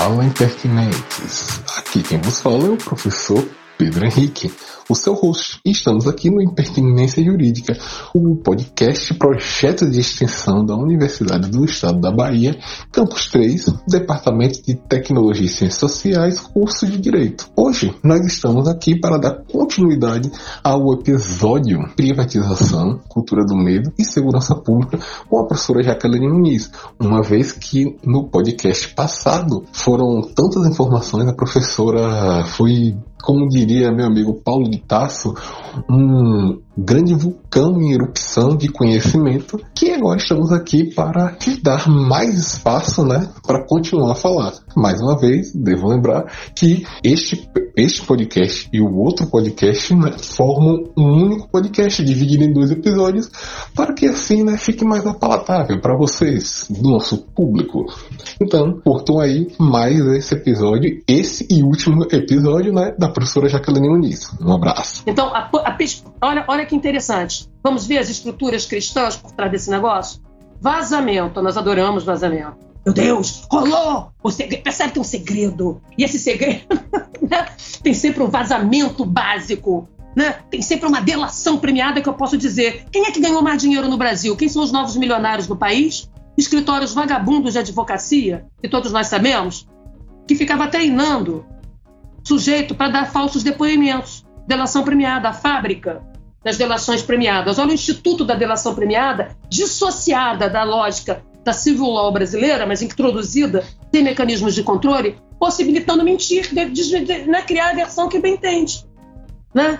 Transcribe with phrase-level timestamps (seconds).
[0.00, 1.60] Fala Impertinentes.
[1.76, 3.46] Aqui quem vos fala é o professor
[3.76, 4.50] Pedro Henrique
[4.90, 5.60] o seu host.
[5.64, 7.78] Estamos aqui no Impertinência Jurídica,
[8.12, 12.58] o podcast projeto de extensão da Universidade do Estado da Bahia,
[12.90, 17.48] Campus 3, Departamento de Tecnologia e Ciências Sociais, curso de Direito.
[17.56, 20.30] Hoje nós estamos aqui para dar continuidade
[20.64, 24.98] ao episódio Privatização, Cultura do Medo e Segurança Pública
[25.28, 31.34] com a professora Jaqueline Muniz, uma vez que no podcast passado foram tantas informações, a
[31.34, 35.34] professora foi como diria meu amigo Paulo de Tasso,
[35.88, 42.38] um grande vulcão em erupção de conhecimento que agora estamos aqui para te dar mais
[42.38, 44.52] espaço, né, para continuar a falar.
[44.76, 46.24] Mais uma vez, devo lembrar
[46.54, 52.52] que este, este podcast e o outro podcast né, formam um único podcast dividido em
[52.52, 53.30] dois episódios
[53.74, 57.84] para que assim, né, fique mais apalatável para vocês, do nosso público.
[58.40, 64.30] Então, curtam aí mais esse episódio, esse e último episódio, né, da professora Jaqueline Muniz.
[64.40, 65.02] Um abraço.
[65.06, 65.76] Então, a, a,
[66.22, 67.48] olha, olha que interessante.
[67.62, 70.22] Vamos ver as estruturas cristãs por trás desse negócio?
[70.60, 71.42] Vazamento.
[71.42, 72.70] Nós adoramos vazamento.
[72.84, 74.10] Meu Deus, rolou!
[74.22, 75.82] O segredo, percebe que tem um segredo.
[75.98, 76.64] E esse segredo
[77.28, 77.46] né,
[77.82, 79.88] tem sempre um vazamento básico.
[80.16, 80.36] Né?
[80.50, 82.84] Tem sempre uma delação premiada que eu posso dizer.
[82.90, 84.36] Quem é que ganhou mais dinheiro no Brasil?
[84.36, 86.08] Quem são os novos milionários do país?
[86.38, 89.68] Escritórios vagabundos de advocacia, que todos nós sabemos,
[90.26, 91.44] que ficava treinando
[92.24, 94.24] sujeito para dar falsos depoimentos.
[94.46, 96.09] Delação premiada, a fábrica
[96.42, 97.58] das delações premiadas.
[97.58, 103.64] Olha o Instituto da Delação Premiada, dissociada da lógica da civil law brasileira, mas introduzida,
[103.90, 108.34] tem mecanismos de controle, possibilitando mentir, de, de, de, né, criar a versão que bem
[108.34, 108.84] entende.
[109.54, 109.78] Né?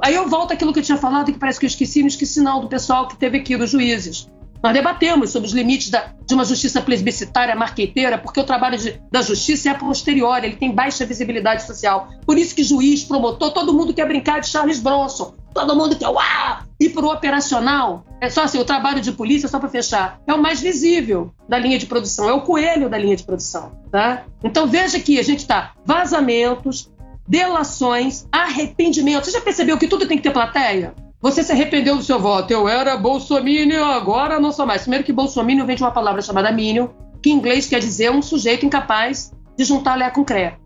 [0.00, 2.40] Aí eu volto àquilo que eu tinha falado, que parece que eu esqueci, não esqueci
[2.40, 4.28] não, do pessoal que teve aqui, dos juízes.
[4.62, 9.00] Nós debatemos sobre os limites da, de uma justiça plebiscitária marqueteira, porque o trabalho de,
[9.12, 12.08] da justiça é posterior, ele tem baixa visibilidade social.
[12.26, 15.34] Por isso que juiz, promotor, todo mundo quer brincar de Charles Bronson.
[15.56, 16.58] Todo mundo quer, uau!
[16.78, 20.34] E para o operacional, é só assim, o trabalho de polícia, só para fechar, é
[20.34, 23.72] o mais visível da linha de produção, é o coelho da linha de produção.
[23.90, 24.24] Tá?
[24.44, 26.92] Então veja que a gente está vazamentos,
[27.26, 29.30] delações, arrependimentos.
[29.30, 30.94] Você já percebeu que tudo tem que ter plateia?
[31.22, 32.52] Você se arrependeu do seu voto.
[32.52, 34.82] Eu era bolsominion, agora não sou mais.
[34.82, 36.88] Primeiro que bolsominion vem de uma palavra chamada minion,
[37.22, 40.58] que em inglês quer dizer um sujeito incapaz de juntar lé com cré.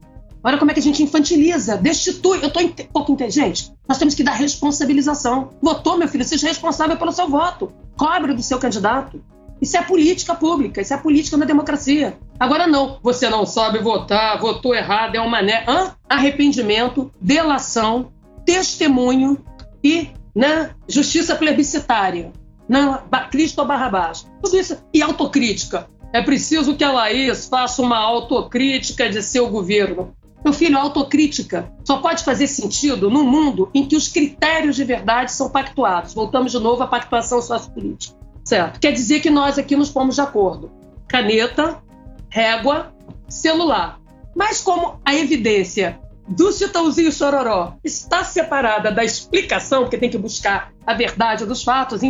[0.43, 2.39] Olha como é que a gente infantiliza, destitui.
[2.43, 3.73] Eu estou um pouco inteligente.
[3.89, 5.51] Nós temos que dar responsabilização.
[5.61, 7.73] Votou, meu filho, seja responsável pelo seu voto.
[7.97, 9.23] Cobre do seu candidato.
[9.61, 12.19] Isso é política pública, isso é política na democracia.
[12.39, 15.65] Agora não, você não sabe votar, votou errado, é uma mané.
[15.69, 15.95] Hã?
[16.09, 18.11] Arrependimento, delação,
[18.47, 19.39] testemunho
[19.85, 20.71] e né?
[20.89, 22.33] justiça plebiscitária,
[22.67, 23.01] né?
[23.31, 24.27] Cristo Barrabás.
[24.43, 24.79] Tudo isso.
[24.95, 25.89] E autocrítica.
[26.13, 30.15] É preciso que a Laís faça uma autocrítica de seu governo.
[30.45, 34.85] Meu filho, a autocrítica só pode fazer sentido num mundo em que os critérios de
[34.85, 36.15] verdade são pactuados.
[36.15, 38.17] Voltamos de novo à pactuação sociopolítica.
[38.45, 38.81] Certo?
[38.81, 40.71] Quer dizer que nós aqui nos pomos de acordo.
[41.07, 41.83] Caneta,
[42.29, 42.95] régua,
[43.29, 44.01] celular.
[44.35, 50.73] Mas como a evidência do Chitãozinho Chororó está separada da explicação, porque tem que buscar
[50.87, 52.03] a verdade dos fatos.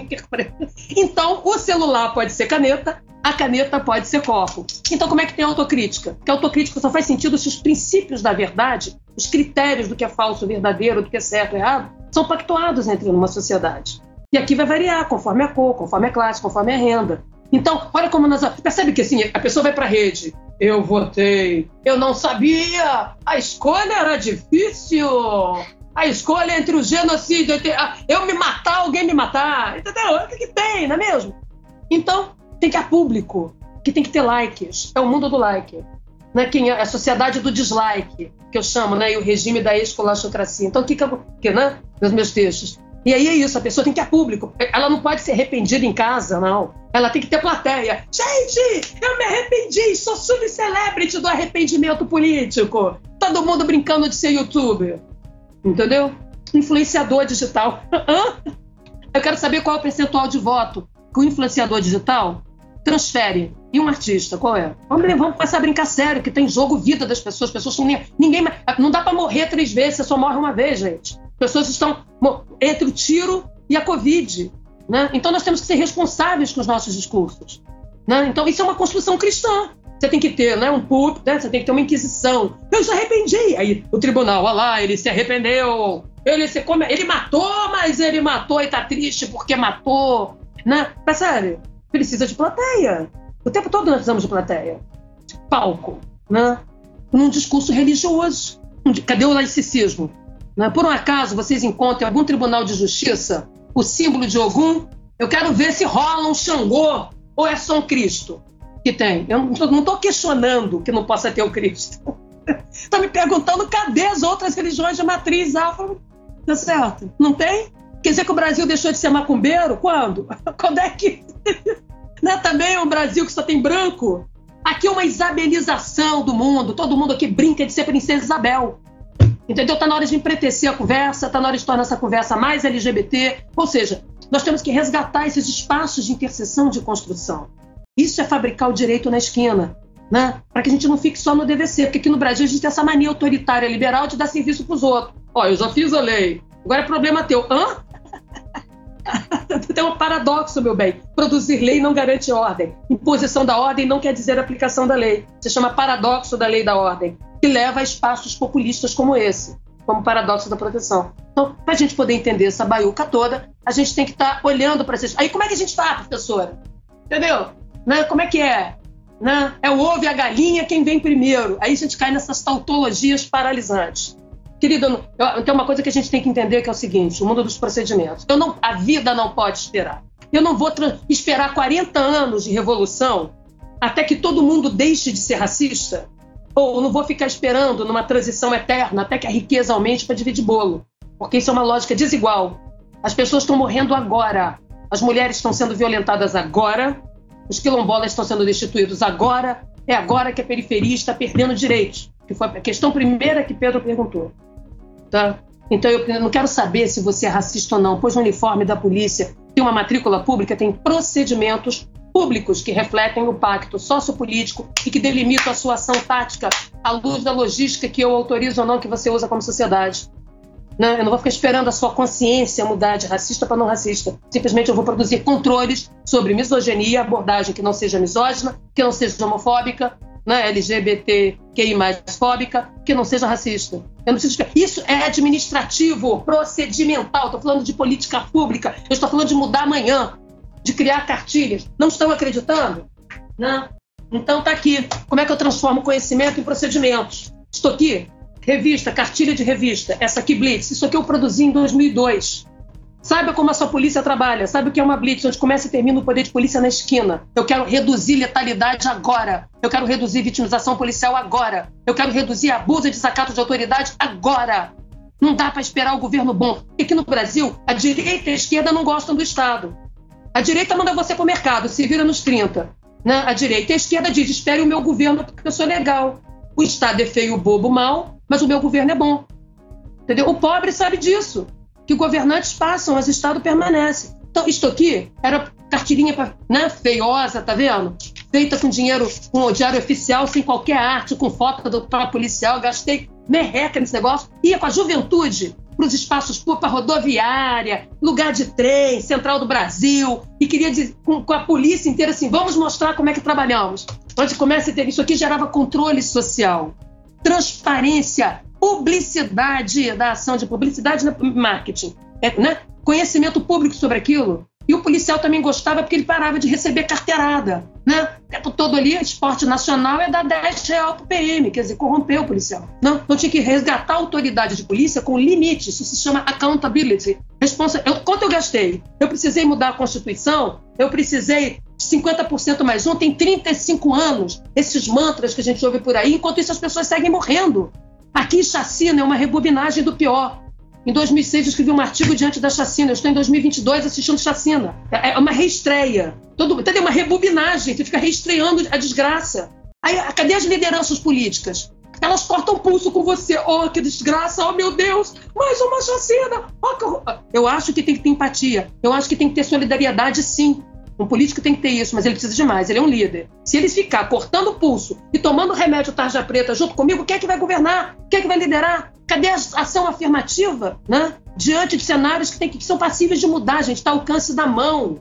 [0.95, 4.67] Então, o celular pode ser caneta, a caneta pode ser copo.
[4.93, 6.13] Então, como é que tem autocrítica?
[6.13, 10.09] Porque autocrítica só faz sentido se os princípios da verdade, os critérios do que é
[10.09, 14.03] falso, verdadeiro, do que é certo, errado, são pactuados entre uma sociedade.
[14.33, 17.25] E aqui vai variar conforme a cor, conforme a classe, conforme a renda.
[17.53, 18.47] Então, olha como nós.
[18.61, 21.71] Percebe que assim, a pessoa vai para a rede eu votei.
[21.85, 23.13] Eu não sabia.
[23.25, 25.09] A escolha era difícil.
[25.95, 27.73] A escolha entre o genocídio, entre
[28.07, 29.79] eu me matar, alguém me matar.
[29.79, 30.17] Entendeu?
[30.17, 31.35] O que, que tem, não é mesmo?
[31.91, 34.93] Então, tem que a público, que tem que ter likes.
[34.95, 35.83] É o mundo do like.
[36.35, 36.45] Né?
[36.47, 39.13] Quem é a sociedade do dislike, que eu chamo, né?
[39.13, 40.69] E o regime da escolastocracia.
[40.69, 41.79] Então, o que, que, eu, que né?
[42.01, 42.79] Nos meus textos.
[43.05, 44.53] E aí é isso, a pessoa tem que ir a público.
[44.59, 46.75] Ela não pode ser arrependida em casa, não.
[46.93, 48.05] Ela tem que ter plateia.
[48.13, 52.99] Gente, eu me arrependi, sou subcelebrity do arrependimento político.
[53.19, 54.99] Todo mundo brincando de ser youtuber.
[55.65, 56.13] Entendeu?
[56.53, 57.83] Influenciador digital.
[59.15, 62.43] eu quero saber qual é o percentual de voto que o influenciador digital
[62.85, 63.55] transfere.
[63.73, 64.75] E um artista, qual é?
[64.89, 67.51] Vamos, vamos começar a brincar sério, que tem jogo vida das pessoas.
[67.51, 67.87] As pessoas são
[68.19, 68.45] ninguém.
[68.79, 72.05] Não dá para morrer três vezes, você só morre uma vez, gente pessoas estão
[72.61, 74.53] entre o tiro e a Covid.
[74.91, 75.09] Né?
[75.13, 77.63] Então nós temos que ser responsáveis com os nossos discursos.
[78.09, 78.27] Né?
[78.29, 79.71] Então isso é uma construção cristã.
[79.99, 81.39] Você tem que ter né, um púlpito, né?
[81.39, 82.59] você tem que ter uma inquisição.
[82.73, 83.57] Eu se arrependi.
[83.57, 86.05] Aí o tribunal, olha lá, ele se arrependeu.
[86.27, 86.87] Ele, se come...
[86.91, 90.37] ele matou, mas ele matou e tá triste porque matou.
[90.67, 90.93] Né?
[91.05, 91.61] Percebe?
[91.93, 93.09] Precisa de plateia.
[93.45, 94.81] O tempo todo nós precisamos de plateia.
[95.25, 96.01] De palco.
[96.29, 96.59] Né?
[97.13, 98.61] num discurso religioso.
[99.07, 100.11] Cadê o laicismo?
[100.57, 100.71] Né?
[100.71, 104.87] Por um acaso vocês encontram algum tribunal de justiça o símbolo de Ogum?
[105.19, 108.43] Eu quero ver se rola um Xangô ou é só um Cristo
[108.85, 109.27] que tem.
[109.29, 112.01] Eu não estou questionando que não possa ter o Cristo.
[112.71, 116.01] Está me perguntando cadê as outras religiões de matriz afro?
[116.47, 117.13] Tá certo?
[117.19, 117.69] Não tem?
[118.03, 119.77] Quer dizer que o Brasil deixou de ser macumbeiro?
[119.77, 120.27] Quando?
[120.59, 121.23] Quando é que.
[122.23, 124.29] Não é também um Brasil que só tem branco?
[124.63, 126.75] Aqui é uma isabelização do mundo.
[126.75, 128.80] Todo mundo aqui brinca de ser princesa Isabel.
[129.51, 129.75] Entendeu?
[129.75, 132.65] Está na hora de empretecer a conversa, está na hora de tornar essa conversa mais
[132.65, 133.39] LGBT.
[133.57, 137.49] Ou seja, nós temos que resgatar esses espaços de interseção de construção.
[137.97, 139.77] Isso é fabricar o direito na esquina,
[140.09, 140.41] né?
[140.53, 142.61] Para que a gente não fique só no DVC, porque aqui no Brasil a gente
[142.61, 145.15] tem essa mania autoritária liberal de dar serviço para os outros.
[145.35, 147.45] Ó, eu já fiz a lei, agora é problema teu.
[147.51, 147.79] Hã?
[149.75, 151.01] tem um paradoxo, meu bem.
[151.15, 152.75] Produzir lei não garante ordem.
[152.89, 155.27] Imposição da ordem não quer dizer aplicação da lei.
[155.41, 159.57] Se chama paradoxo da lei da ordem que leva a espaços populistas como esse,
[159.87, 161.13] como paradoxo da proteção.
[161.33, 164.49] Então, para a gente poder entender essa baiuca toda, a gente tem que estar tá
[164.49, 165.17] olhando para esses.
[165.19, 166.61] Aí, como é que a gente faz, professora?
[167.07, 167.49] Entendeu?
[167.87, 168.05] Né?
[168.05, 168.77] Como é que é?
[169.21, 169.55] Né?
[169.63, 171.57] É o ovo e a galinha quem vem primeiro.
[171.61, 174.17] Aí a gente cai nessas tautologias paralisantes.
[174.61, 175.05] Querido,
[175.45, 177.43] tem uma coisa que a gente tem que entender que é o seguinte: o mundo
[177.43, 178.27] dos procedimentos.
[178.29, 180.05] Eu não, a vida não pode esperar.
[180.33, 180.71] Eu não vou
[181.09, 183.33] esperar 40 anos de revolução
[183.81, 186.09] até que todo mundo deixe de ser racista
[186.55, 190.45] ou não vou ficar esperando numa transição eterna até que a riqueza aumente para dividir
[190.45, 190.85] bolo,
[191.19, 192.61] porque isso é uma lógica desigual.
[193.03, 194.59] As pessoas estão morrendo agora,
[194.91, 197.01] as mulheres estão sendo violentadas agora,
[197.49, 202.35] os quilombolas estão sendo destituídos agora, é agora que a periferia está perdendo direitos, que
[202.35, 204.33] foi a questão primeira que Pedro perguntou.
[205.11, 205.39] Tá?
[205.71, 208.77] Então eu não quero saber se você é racista ou não, pois o uniforme da
[208.77, 214.99] polícia tem uma matrícula pública, tem procedimentos públicos que refletem o pacto sociopolítico e que
[214.99, 216.49] delimitam a sua ação tática
[216.83, 220.11] à luz da logística que eu autorizo ou não que você usa como sociedade.
[220.79, 221.01] Não, né?
[221.01, 224.19] eu não vou ficar esperando a sua consciência mudar de racista para não racista.
[224.31, 229.25] Simplesmente eu vou produzir controles sobre misoginia, abordagem que não seja misógina, que não seja
[229.25, 229.99] homofóbica,
[230.31, 233.83] né, LGBTQI mais fóbica, que não seja racista.
[234.07, 237.27] Não preciso Isso é administrativo, procedimental.
[237.27, 238.77] Estou falando de política pública.
[238.89, 240.13] Eu estou falando de mudar amanhã
[240.63, 241.69] de criar cartilhas.
[241.77, 242.89] Não estão acreditando?
[243.37, 243.69] Né?
[244.13, 244.87] Então tá aqui.
[245.09, 247.35] Como é que eu transformo conhecimento em procedimentos?
[247.53, 248.07] Estou aqui.
[248.41, 249.97] Revista, cartilha de revista.
[249.99, 250.71] Essa aqui, Blitz.
[250.71, 252.47] Isso aqui eu produzi em 2002.
[253.03, 254.47] Saiba como a sua polícia trabalha.
[254.47, 256.69] Sabe o que é uma blitz, onde começa e termina o poder de polícia na
[256.69, 257.23] esquina.
[257.35, 259.49] Eu quero reduzir letalidade agora.
[259.63, 261.73] Eu quero reduzir vitimização policial agora.
[261.87, 264.73] Eu quero reduzir abuso e desacato de autoridade agora.
[265.21, 266.55] Não dá para esperar o governo bom.
[266.55, 269.77] Porque aqui no Brasil, a direita e a esquerda não gostam do Estado.
[270.33, 272.71] A direita manda você para o mercado, se vira nos 30.
[273.05, 273.23] Né?
[273.27, 276.21] A direita e a esquerda diz: espere o meu governo porque eu sou legal.
[276.57, 279.25] O Estado é feio, bobo, mal, mas o meu governo é bom.
[280.03, 280.29] Entendeu?
[280.29, 281.47] O pobre sabe disso.
[281.91, 284.15] Que governantes passam, mas o Estado permanece.
[284.31, 287.97] Então, isto aqui era cartilhinha né, feiosa, tá vendo?
[288.31, 292.61] Feita com dinheiro, com o diário oficial, sem qualquer arte, com foto do próprio policial.
[292.61, 294.29] Gastei merreca nesse negócio.
[294.41, 300.23] Ia com a juventude para os espaços para rodoviária, lugar de trem, Central do Brasil,
[300.39, 303.85] e queria dizer com, com, a polícia inteira assim: vamos mostrar como é que trabalhamos.
[304.17, 306.73] Onde começa a ter isso aqui gerava controle social,
[307.21, 312.59] transparência, publicidade da ação de publicidade no marketing, é, né?
[312.85, 314.47] conhecimento público sobre aquilo.
[314.69, 317.69] E o policial também gostava porque ele parava de receber carteirada.
[317.85, 318.09] Né?
[318.25, 322.23] O tempo todo ali, esporte nacional é dar 10 reais pro PM, quer dizer, corrompeu
[322.23, 322.69] o policial.
[322.81, 327.19] Não, então tinha que resgatar a autoridade de polícia com limite, isso se chama accountability.
[327.41, 328.83] Responsa eu, quanto eu gastei?
[329.01, 335.35] Eu precisei mudar a Constituição, eu precisei 50% mais um, tem 35 anos, esses mantras
[335.35, 337.73] que a gente ouve por aí, enquanto isso as pessoas seguem morrendo.
[338.13, 340.43] Aqui, chacina é uma rebobinagem do pior.
[340.87, 342.91] Em 2006 eu escrevi um artigo diante da chacina.
[342.91, 344.75] Eu estou em 2022 assistindo chacina.
[344.91, 346.15] É, é uma reestreia.
[346.37, 346.83] Todo, entendeu?
[346.83, 347.77] Uma rebobinagem.
[347.77, 349.51] Você fica reestreando a desgraça.
[349.83, 351.71] Aí, cadê as lideranças políticas?
[352.01, 353.39] Elas cortam o pulso com você.
[353.47, 354.47] Oh, que desgraça!
[354.47, 355.15] Oh, meu Deus!
[355.35, 356.47] Mais uma chacina!
[356.63, 356.85] Oh, que...
[357.33, 358.71] Eu acho que tem que ter empatia.
[358.83, 360.63] Eu acho que tem que ter solidariedade, sim.
[361.01, 362.69] Um político tem que ter isso, mas ele precisa de mais.
[362.69, 363.27] Ele é um líder.
[363.43, 367.19] Se ele ficar cortando o pulso e tomando remédio tarja preta junto comigo, quem é
[367.19, 367.97] que vai governar?
[368.11, 368.93] Quem é que vai liderar?
[369.07, 371.15] Cadê a ação afirmativa, né?
[371.35, 374.47] Diante de cenários que, tem, que são passíveis de mudar, gente, está ao alcance da
[374.47, 375.01] mão,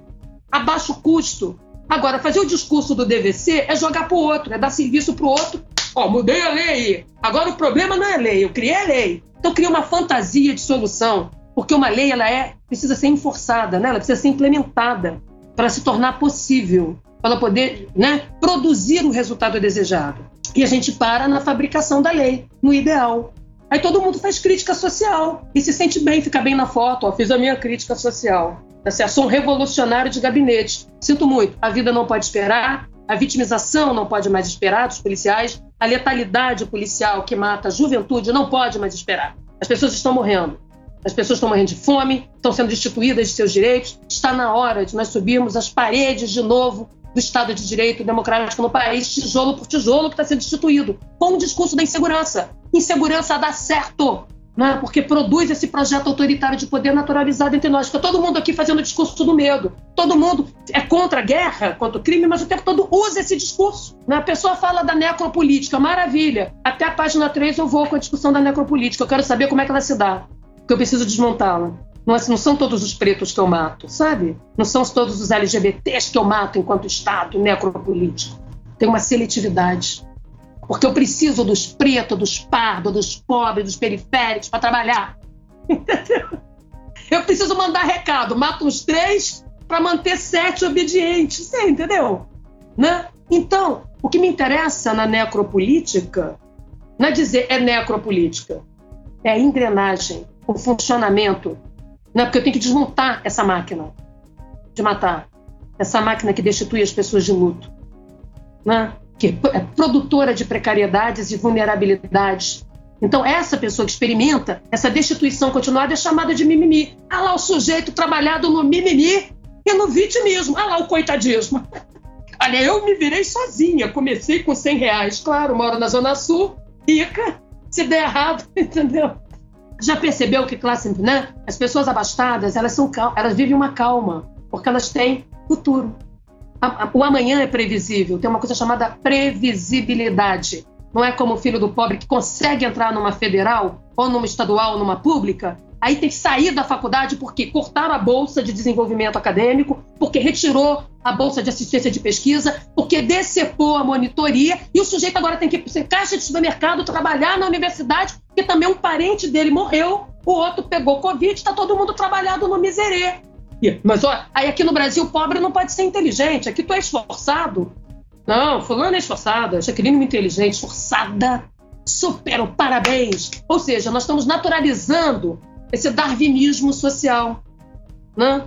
[0.50, 1.60] a baixo custo.
[1.89, 5.25] Agora, fazer o discurso do DVC é jogar para o outro, é dar serviço para
[5.25, 5.62] o outro.
[5.94, 7.06] Ó, mudei a lei.
[7.22, 9.24] Agora o problema não é lei, eu criei a lei.
[9.38, 13.89] Então, cria uma fantasia de solução, porque uma lei ela é precisa ser enforçada, né?
[13.89, 15.22] ela precisa ser implementada
[15.60, 20.25] para se tornar possível, para poder né, produzir o resultado desejado.
[20.56, 23.34] E a gente para na fabricação da lei, no ideal.
[23.70, 27.06] Aí todo mundo faz crítica social e se sente bem, fica bem na foto.
[27.06, 28.63] Ó, fiz a minha crítica social.
[28.86, 29.12] Tá certo?
[29.12, 30.88] Sou um revolucionário de gabinete.
[31.01, 35.62] Sinto muito, a vida não pode esperar, a vitimização não pode mais esperar dos policiais,
[35.78, 39.36] a letalidade policial que mata a juventude não pode mais esperar.
[39.60, 40.58] As pessoas estão morrendo.
[41.06, 44.00] As pessoas estão morrendo de fome, estão sendo destituídas de seus direitos.
[44.10, 48.62] Está na hora de nós subirmos as paredes de novo do Estado de Direito democrático
[48.62, 52.50] no país, tijolo por tijolo, que está sendo destituído, com o discurso da insegurança.
[52.74, 54.25] Insegurança dá certo,
[54.56, 54.77] né?
[54.79, 57.88] porque produz esse projeto autoritário de poder naturalizado entre nós.
[57.88, 59.72] Fica todo mundo aqui fazendo o discurso do medo.
[59.96, 63.36] Todo mundo é contra a guerra, contra o crime, mas o tempo todo usa esse
[63.36, 63.98] discurso.
[64.08, 64.18] Né?
[64.18, 66.53] A pessoa fala da necropolítica, maravilha.
[66.63, 69.03] Até a página 3 eu vou com a discussão da necropolítica.
[69.03, 70.27] Eu quero saber como é que ela se dá,
[70.70, 71.72] porque eu preciso desmontá-la.
[72.06, 74.38] Não, não são todos os pretos que eu mato, sabe?
[74.56, 78.40] Não são todos os LGBTs que eu mato enquanto Estado necropolítico.
[78.78, 80.08] Tem uma seletividade.
[80.68, 85.18] Porque eu preciso dos pretos, dos pardos, dos pobres, dos periféricos para trabalhar.
[85.68, 86.38] Entendeu?
[87.10, 88.36] Eu preciso mandar recado.
[88.36, 91.48] Mato uns três para manter sete obedientes.
[91.48, 92.28] Você entendeu?
[92.78, 93.08] Né?
[93.32, 96.40] Então, o que me interessa na necropolítica
[97.00, 98.62] não é dizer é necropolítica,
[99.24, 101.58] é engrenagem, o funcionamento
[102.13, 103.94] não, porque eu tenho que desmontar essa máquina
[104.74, 105.27] de matar.
[105.77, 107.72] Essa máquina que destitui as pessoas de luto.
[108.65, 108.94] Né?
[109.18, 112.65] Que é produtora de precariedades e vulnerabilidades.
[113.01, 116.98] Então, essa pessoa que experimenta essa destituição continuada é chamada de mimimi.
[117.10, 119.32] Ah lá o sujeito trabalhado no mimimi
[119.65, 120.58] e no vitimismo.
[120.58, 121.63] Ah lá o coitadismo.
[122.41, 123.89] Olha, eu me virei sozinha.
[123.89, 125.20] Comecei com 100 reais.
[125.20, 126.56] Claro, moro na Zona Sul,
[126.88, 127.39] rica.
[127.70, 129.12] Se der errado, entendeu?
[129.82, 131.30] Já percebeu que classe, né?
[131.48, 135.96] As pessoas abastadas, elas são elas vivem uma calma, porque elas têm futuro.
[136.94, 140.66] O amanhã é previsível, tem uma coisa chamada previsibilidade.
[140.94, 144.74] Não é como o filho do pobre que consegue entrar numa federal, ou numa estadual,
[144.74, 149.84] ou numa pública, aí que sair da faculdade porque cortaram a bolsa de desenvolvimento acadêmico,
[149.98, 155.18] porque retirou a bolsa de assistência de pesquisa, porque decepou a monitoria e o sujeito
[155.18, 159.52] agora tem que ser caixa de supermercado, trabalhar na universidade, porque também um parente dele
[159.52, 163.16] morreu, o outro pegou Covid, está todo mundo trabalhado no miserê.
[163.84, 167.74] Mas ó, aí aqui no Brasil pobre não pode ser inteligente, aqui tu é esforçado.
[168.28, 171.44] Não, fulano é esforçada, Jaqueline é inteligente, esforçada,
[171.86, 173.32] super, parabéns.
[173.48, 177.44] Ou seja, nós estamos naturalizando esse darwinismo social.
[178.16, 178.44] Né?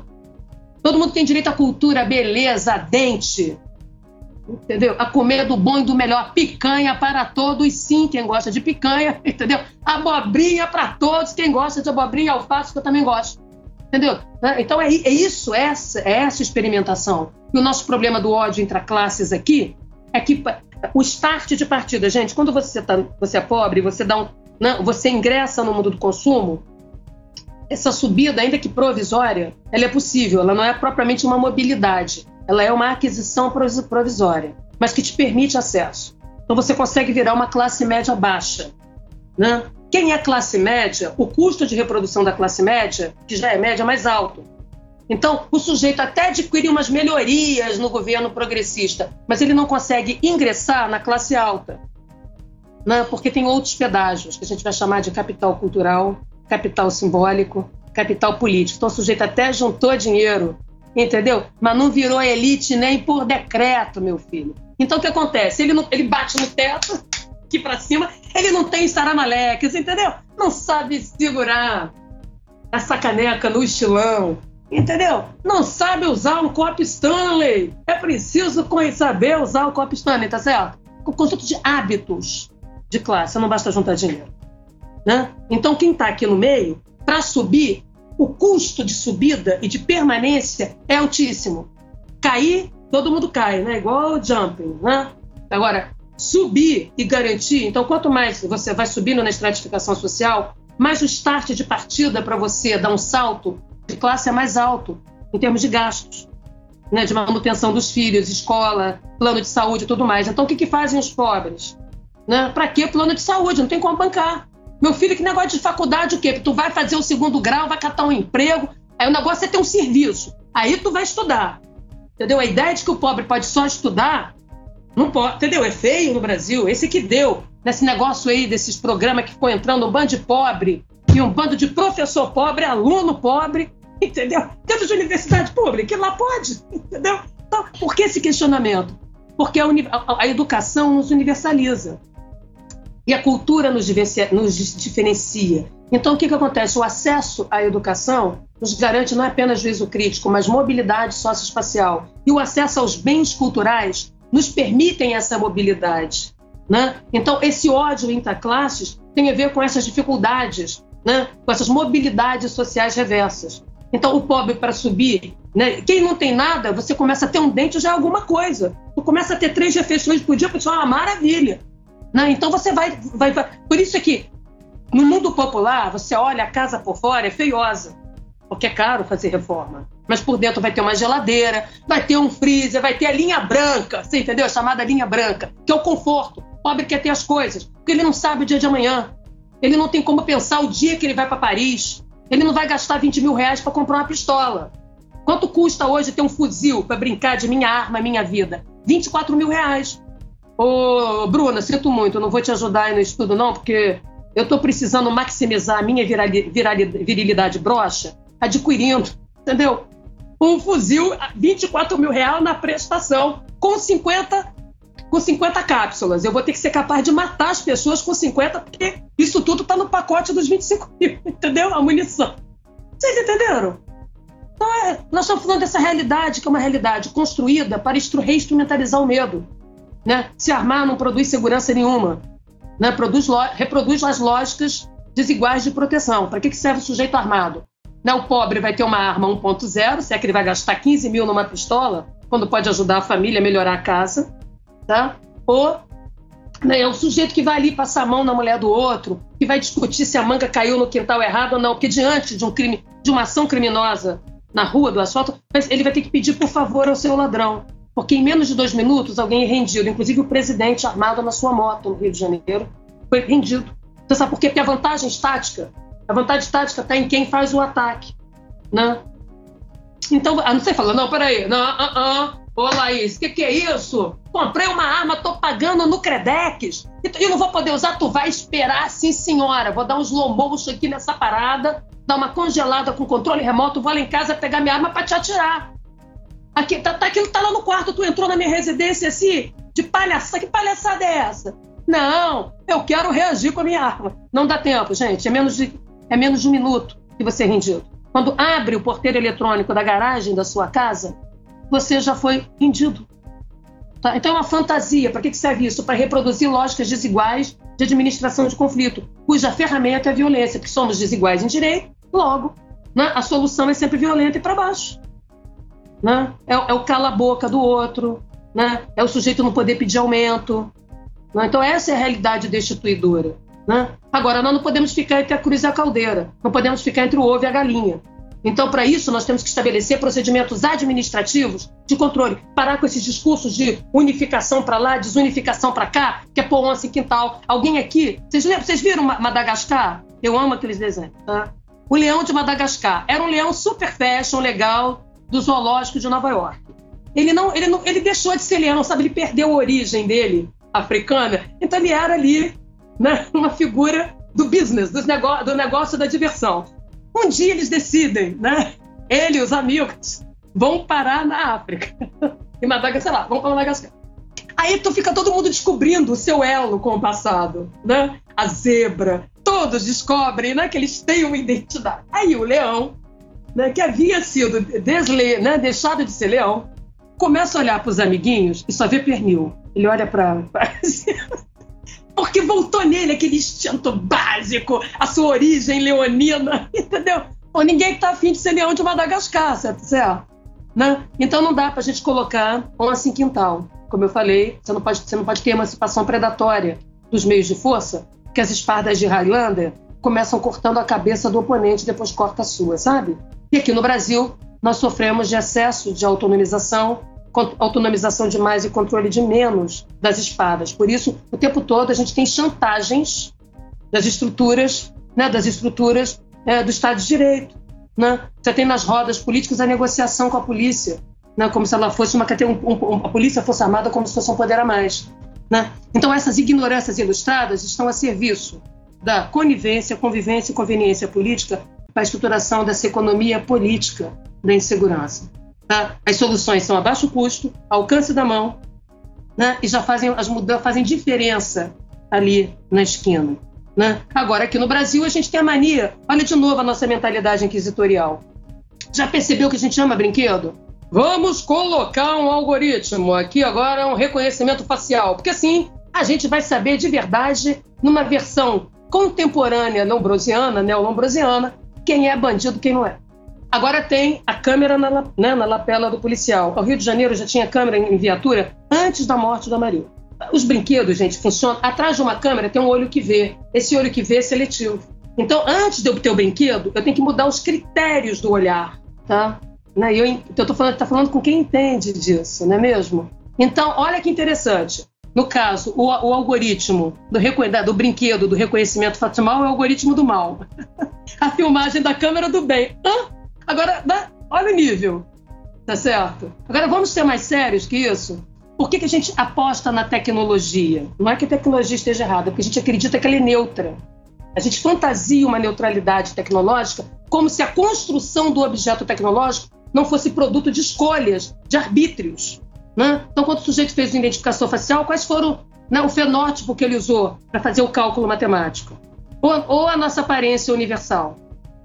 [0.83, 3.57] Todo mundo tem direito à cultura, beleza, dente.
[4.49, 4.97] Entendeu?
[4.99, 6.33] A comer do bom e do melhor.
[6.35, 9.61] Picanha para todos, sim, quem gosta de picanha, entendeu?
[9.85, 13.41] Abobrinha para todos, quem gosta de abobrinha alface, que eu também gosto.
[13.87, 14.19] Entendeu?
[14.43, 14.61] Né?
[14.61, 17.31] Então é, é isso, é essa, é essa experimentação.
[17.55, 19.77] E o nosso problema do ódio entre classes aqui
[20.13, 20.43] é que
[20.93, 24.29] o start de partida, gente, quando você, tá, você é pobre, você dá um,
[24.61, 26.63] né, você ingressa no mundo do consumo,
[27.73, 32.63] essa subida, ainda que provisória, ela é possível, ela não é propriamente uma mobilidade, ela
[32.63, 36.17] é uma aquisição provisória, mas que te permite acesso.
[36.45, 38.71] Então você consegue virar uma classe média baixa.
[39.39, 39.63] Né?
[39.91, 43.83] Quem é classe média, o custo de reprodução da classe média, que já é média,
[43.83, 44.45] é mais alto.
[45.09, 50.89] Então, o sujeito até adquire umas melhorias no governo progressista, mas ele não consegue ingressar
[50.89, 51.81] na classe alta,
[52.87, 53.05] né?
[53.11, 56.19] porque tem outros pedágios, que a gente vai chamar de capital cultural,
[56.53, 58.77] capital simbólico, capital político.
[58.77, 60.59] Então o sujeito até juntou dinheiro,
[60.95, 61.45] entendeu?
[61.59, 64.55] Mas não virou elite nem por decreto, meu filho.
[64.79, 65.63] Então o que acontece?
[65.63, 67.03] Ele, não, ele bate no teto,
[67.43, 70.13] aqui para cima, ele não tem saramaleques, entendeu?
[70.37, 71.91] Não sabe segurar
[72.71, 74.37] essa caneca no estilão,
[74.71, 75.25] entendeu?
[75.43, 77.73] Não sabe usar um copo Stanley.
[77.87, 80.79] É preciso saber usar o copo Stanley, tá certo?
[81.07, 82.51] O conjunto de hábitos
[82.91, 84.42] de classe, não basta juntar dinheiro.
[85.05, 85.31] Né?
[85.51, 87.85] Então, quem está aqui no meio, para subir,
[88.17, 91.69] o custo de subida e de permanência é altíssimo.
[92.21, 93.79] Cair, todo mundo cai, né?
[93.79, 94.79] igual o jumping.
[94.81, 95.11] Né?
[95.51, 101.05] Agora, subir e garantir, então, quanto mais você vai subindo na estratificação social, mais o
[101.05, 105.01] start de partida para você dar um salto de classe é mais alto,
[105.33, 106.29] em termos de gastos.
[106.91, 110.29] Né, de manutenção dos filhos, escola, plano de saúde e tudo mais.
[110.29, 111.75] Então, o que, que fazem os pobres?
[112.29, 112.51] Né?
[112.51, 113.63] Para que plano de saúde?
[113.63, 114.47] Não tem como bancar.
[114.83, 116.41] Meu filho, que negócio de faculdade o quê?
[116.41, 119.59] Tu vai fazer o segundo grau, vai catar um emprego, aí o negócio é ter
[119.59, 120.35] um serviço.
[120.53, 121.61] Aí tu vai estudar.
[122.17, 122.41] Entendeu?
[122.41, 124.35] A ideia de que o pobre pode só estudar,
[124.97, 125.65] não pode, entendeu?
[125.65, 126.69] É feio no Brasil.
[126.69, 130.85] Esse que deu nesse negócio aí, desses programas que foi entrando um bando de pobre
[131.15, 133.73] e um bando de professor pobre, aluno pobre,
[134.03, 134.49] entendeu?
[134.67, 137.21] Dentro de universidade pública, que lá pode, entendeu?
[137.47, 138.99] Então, por que esse questionamento?
[139.37, 142.01] Porque a, a, a educação nos universaliza.
[143.07, 143.89] E a cultura nos,
[144.31, 145.67] nos diferencia.
[145.91, 146.79] Então, o que, que acontece?
[146.79, 152.07] O acesso à educação nos garante não apenas juízo crítico, mas mobilidade socioespacial.
[152.25, 156.33] E o acesso aos bens culturais nos permitem essa mobilidade.
[156.69, 156.97] Né?
[157.13, 161.29] Então, esse ódio intraclasses tem a ver com essas dificuldades, né?
[161.45, 163.63] com essas mobilidades sociais reversas.
[163.93, 165.83] Então, o pobre, para subir, né?
[165.83, 168.75] quem não tem nada, você começa a ter um dente já é alguma coisa.
[168.95, 171.61] Tu começa a ter três refeições por dia, isso é uma maravilha.
[172.13, 172.31] Né?
[172.31, 173.49] Então, você vai, vai, vai.
[173.69, 174.27] Por isso é que,
[174.93, 177.97] no mundo popular, você olha a casa por fora, é feiosa,
[178.49, 179.89] porque é caro fazer reforma.
[180.07, 183.41] Mas por dentro vai ter uma geladeira, vai ter um freezer, vai ter a linha
[183.41, 184.45] branca, você entendeu?
[184.45, 186.41] A chamada linha branca, que é o conforto.
[186.41, 189.15] O pobre quer ter as coisas, porque ele não sabe o dia de amanhã.
[189.63, 192.67] Ele não tem como pensar o dia que ele vai para Paris, ele não vai
[192.67, 194.73] gastar 20 mil reais para comprar uma pistola.
[195.25, 198.65] Quanto custa hoje ter um fuzil para brincar de minha arma, minha vida?
[198.87, 200.03] 24 mil reais.
[200.57, 204.01] Ô, Bruna, sinto muito, não vou te ajudar aí no estudo, não, porque
[204.35, 209.85] eu estou precisando maximizar a minha virilidade broxa adquirindo, entendeu?
[210.41, 214.55] Um fuzil, 24 mil reais na prestação, com 50,
[215.09, 216.25] com 50 cápsulas.
[216.25, 219.63] Eu vou ter que ser capaz de matar as pessoas com 50, porque isso tudo
[219.63, 221.73] está no pacote dos 25 mil, entendeu?
[221.73, 222.35] A munição.
[222.99, 223.79] Vocês entenderam?
[224.55, 229.07] Então, é, nós estamos falando dessa realidade, que é uma realidade construída para reinstrumentalizar o
[229.07, 229.47] medo.
[230.05, 230.31] Né?
[230.37, 232.21] Se armar não produz segurança nenhuma.
[232.79, 232.91] Né?
[232.93, 236.29] Produz, reproduz as lógicas desiguais de proteção.
[236.29, 237.65] Para que, que serve o sujeito armado?
[238.03, 238.13] Né?
[238.13, 241.27] O pobre vai ter uma arma 1.0, se é que ele vai gastar 15 mil
[241.27, 244.35] numa pistola, quando pode ajudar a família a melhorar a casa.
[244.87, 245.17] Tá?
[245.47, 245.81] Ou
[246.65, 249.47] né, é o sujeito que vai ali passar a mão na mulher do outro, que
[249.47, 252.51] vai discutir se a manga caiu no quintal errado ou não, porque diante de um
[252.51, 254.23] crime, de uma ação criminosa
[254.55, 255.35] na rua do asfalto,
[255.71, 257.65] ele vai ter que pedir por favor ao seu ladrão.
[257.95, 261.53] Porque em menos de dois minutos alguém é rendido, inclusive o presidente armado na sua
[261.53, 262.69] moto no Rio de Janeiro
[263.09, 263.71] foi rendido.
[264.09, 264.49] Você sabe por quê?
[264.49, 265.71] Porque a vantagem estática,
[266.09, 268.15] a vantagem estática está em quem faz o ataque.
[268.73, 268.99] Né?
[270.11, 273.43] Então, a não sei, fala, não, peraí, não, uh, uh, Ô Laís, o que, que
[273.43, 274.15] é isso?
[274.31, 277.99] Comprei uma arma, tô pagando no Credex e não vou poder usar.
[277.99, 279.73] Tu vai esperar, sim, senhora.
[279.73, 283.93] Vou dar um slow motion aqui nessa parada, dar uma congelada com controle remoto, vou
[283.93, 285.73] lá em casa pegar minha arma para te atirar.
[286.55, 289.83] Aqui, tá, tá, aquilo tá lá no quarto, tu entrou na minha residência assim, de
[289.83, 290.45] palhaçada.
[290.45, 291.57] Que palhaçada é essa?
[291.87, 294.17] Não, eu quero reagir com a minha arma.
[294.33, 295.27] Não dá tempo, gente.
[295.27, 295.73] É menos de,
[296.11, 297.85] é menos de um minuto que você é rendido.
[298.13, 301.17] Quando abre o porteiro eletrônico da garagem da sua casa,
[301.71, 303.09] você já foi rendido.
[304.03, 304.17] Tá?
[304.17, 305.11] Então é uma fantasia.
[305.11, 305.85] Para que serve isso?
[305.85, 310.99] Para reproduzir lógicas desiguais de administração de conflito, cuja ferramenta é a violência, porque somos
[310.99, 312.55] desiguais em direito, logo,
[312.95, 313.11] né?
[313.15, 315.01] a solução é sempre violenta e para baixo.
[316.03, 316.33] Né?
[316.47, 318.23] É, é, o cala-boca do outro,
[318.55, 318.83] né?
[318.97, 320.73] é o sujeito não poder pedir aumento.
[321.35, 321.47] Né?
[321.47, 323.37] Então essa é a realidade destituidora.
[323.67, 323.91] Né?
[324.13, 327.19] Agora, nós não podemos ficar entre a cruz e a caldeira, não podemos ficar entre
[327.19, 328.01] o ovo e a galinha.
[328.45, 333.55] Então, para isso, nós temos que estabelecer procedimentos administrativos de controle, parar com esses discursos
[333.55, 337.41] de unificação para lá, desunificação para cá, que é pôr onça em quintal.
[337.47, 340.05] Alguém aqui, vocês, vocês viram Madagascar?
[340.21, 341.13] Eu amo aqueles desenhos.
[341.25, 341.53] Tá?
[341.89, 346.61] O leão de Madagascar era um leão super fashion, legal, do zoológico de Nova York.
[347.17, 349.03] Ele não, ele não, ele deixou de ser leão, sabe?
[349.03, 351.41] Ele perdeu a origem dele africana.
[351.59, 352.55] Então ele era ali,
[353.01, 356.67] né, uma figura do business, do negócio, do negócio da diversão.
[357.17, 358.75] Um dia eles decidem, né?
[359.09, 360.23] Ele e os amigos
[360.55, 361.97] vão parar na África.
[362.63, 363.91] em Madagascar, sei lá, vão para Madagascar.
[364.55, 368.21] Aí tu fica todo mundo descobrindo o seu elo com o passado, né?
[368.37, 372.05] A zebra, todos descobrem, né, que eles têm uma identidade.
[372.13, 372.97] Aí o leão,
[373.55, 376.71] né, que havia sido desle, né, deixado de ser leão,
[377.19, 379.53] começa a olhar para os amiguinhos e só vê pernil.
[379.75, 380.43] Ele olha para
[382.15, 387.23] porque voltou nele aquele instinto básico, a sua origem leonina, entendeu?
[387.53, 390.27] Ou ninguém que tá afim de ser leão de Madagascar, certo?
[390.75, 391.05] Né?
[391.19, 393.69] Então não dá para a gente colocar um assim quintal.
[393.91, 396.79] Como eu falei, você não, pode, você não pode ter emancipação predatória
[397.11, 401.83] dos meios de força, que as espardas de Highlander começam cortando a cabeça do oponente
[401.83, 403.17] e depois corta a sua, sabe?
[403.53, 407.13] E aqui no Brasil, nós sofremos de excesso de autonomização
[407.59, 410.71] autonomização de mais e controle de menos das espadas.
[410.71, 413.33] Por isso, o tempo todo a gente tem chantagens
[413.91, 417.55] das estruturas, né, das estruturas é, do Estado de Direito.
[417.97, 418.21] Né?
[418.43, 421.01] Você tem nas rodas políticas a negociação com a polícia,
[421.35, 424.31] né, como se ela fosse uma um, um, a polícia fosse armada como se fosse
[424.31, 425.11] um poder a mais.
[425.51, 425.73] Né?
[425.95, 428.61] Então essas ignorâncias ilustradas estão a serviço
[429.03, 435.31] da conivência, convivência e conveniência política para a estruturação dessa economia política da insegurança.
[435.67, 435.97] Tá?
[436.07, 438.59] As soluções são a baixo custo, alcance da mão,
[439.37, 439.59] né?
[439.63, 441.75] e já fazem as mudanças, fazem diferença
[442.11, 443.37] ali na esquina.
[443.77, 444.03] Né?
[444.15, 447.45] Agora, aqui no Brasil, a gente tem a mania, olha de novo a nossa mentalidade
[447.45, 448.21] inquisitorial.
[448.93, 450.55] Já percebeu que a gente ama brinquedo?
[450.91, 456.77] Vamos colocar um algoritmo aqui agora, um reconhecimento facial, porque assim a gente vai saber
[456.77, 462.97] de verdade, numa versão contemporânea lombrosiana, neolombrosiana, quem é bandido quem não é.
[463.51, 466.55] Agora tem a câmera na, né, na lapela do policial.
[466.57, 469.91] O Rio de Janeiro já tinha câmera em viatura antes da morte do Amarildo.
[470.33, 471.59] Os brinquedos, gente, funcionam.
[471.63, 473.37] Atrás de uma câmera tem um olho que vê.
[473.53, 474.79] Esse olho que vê é seletivo.
[475.19, 478.81] Então, antes de eu ter o brinquedo, eu tenho que mudar os critérios do olhar,
[479.07, 479.39] tá?
[479.77, 479.95] Né?
[479.95, 483.11] Eu, eu tô falando, tá falando com quem entende disso, não é mesmo?
[483.39, 484.87] Então, olha que interessante.
[485.15, 487.19] No caso, o, o algoritmo do,
[487.65, 490.41] do, brinquedo do reconhecimento facial é o algoritmo do mal.
[491.21, 492.79] a filmagem da câmera do bem.
[492.85, 493.13] Hã?
[493.47, 493.85] Agora,
[494.31, 495.05] olha o nível.
[495.67, 496.33] Tá certo?
[496.49, 498.27] Agora, vamos ser mais sérios que isso?
[498.57, 500.87] Por que, que a gente aposta na tecnologia?
[500.99, 503.21] Não é que a tecnologia esteja errada, é porque a gente acredita que ela é
[503.21, 503.77] neutra.
[504.35, 510.11] A gente fantasia uma neutralidade tecnológica como se a construção do objeto tecnológico não fosse
[510.11, 512.41] produto de escolhas, de arbítrios.
[512.77, 513.05] Né?
[513.11, 516.77] Então, quando o sujeito fez a identificação facial, quais foram né, o fenótipo que ele
[516.77, 518.79] usou para fazer o cálculo matemático?
[519.21, 521.17] Ou, ou, a nossa aparência universal?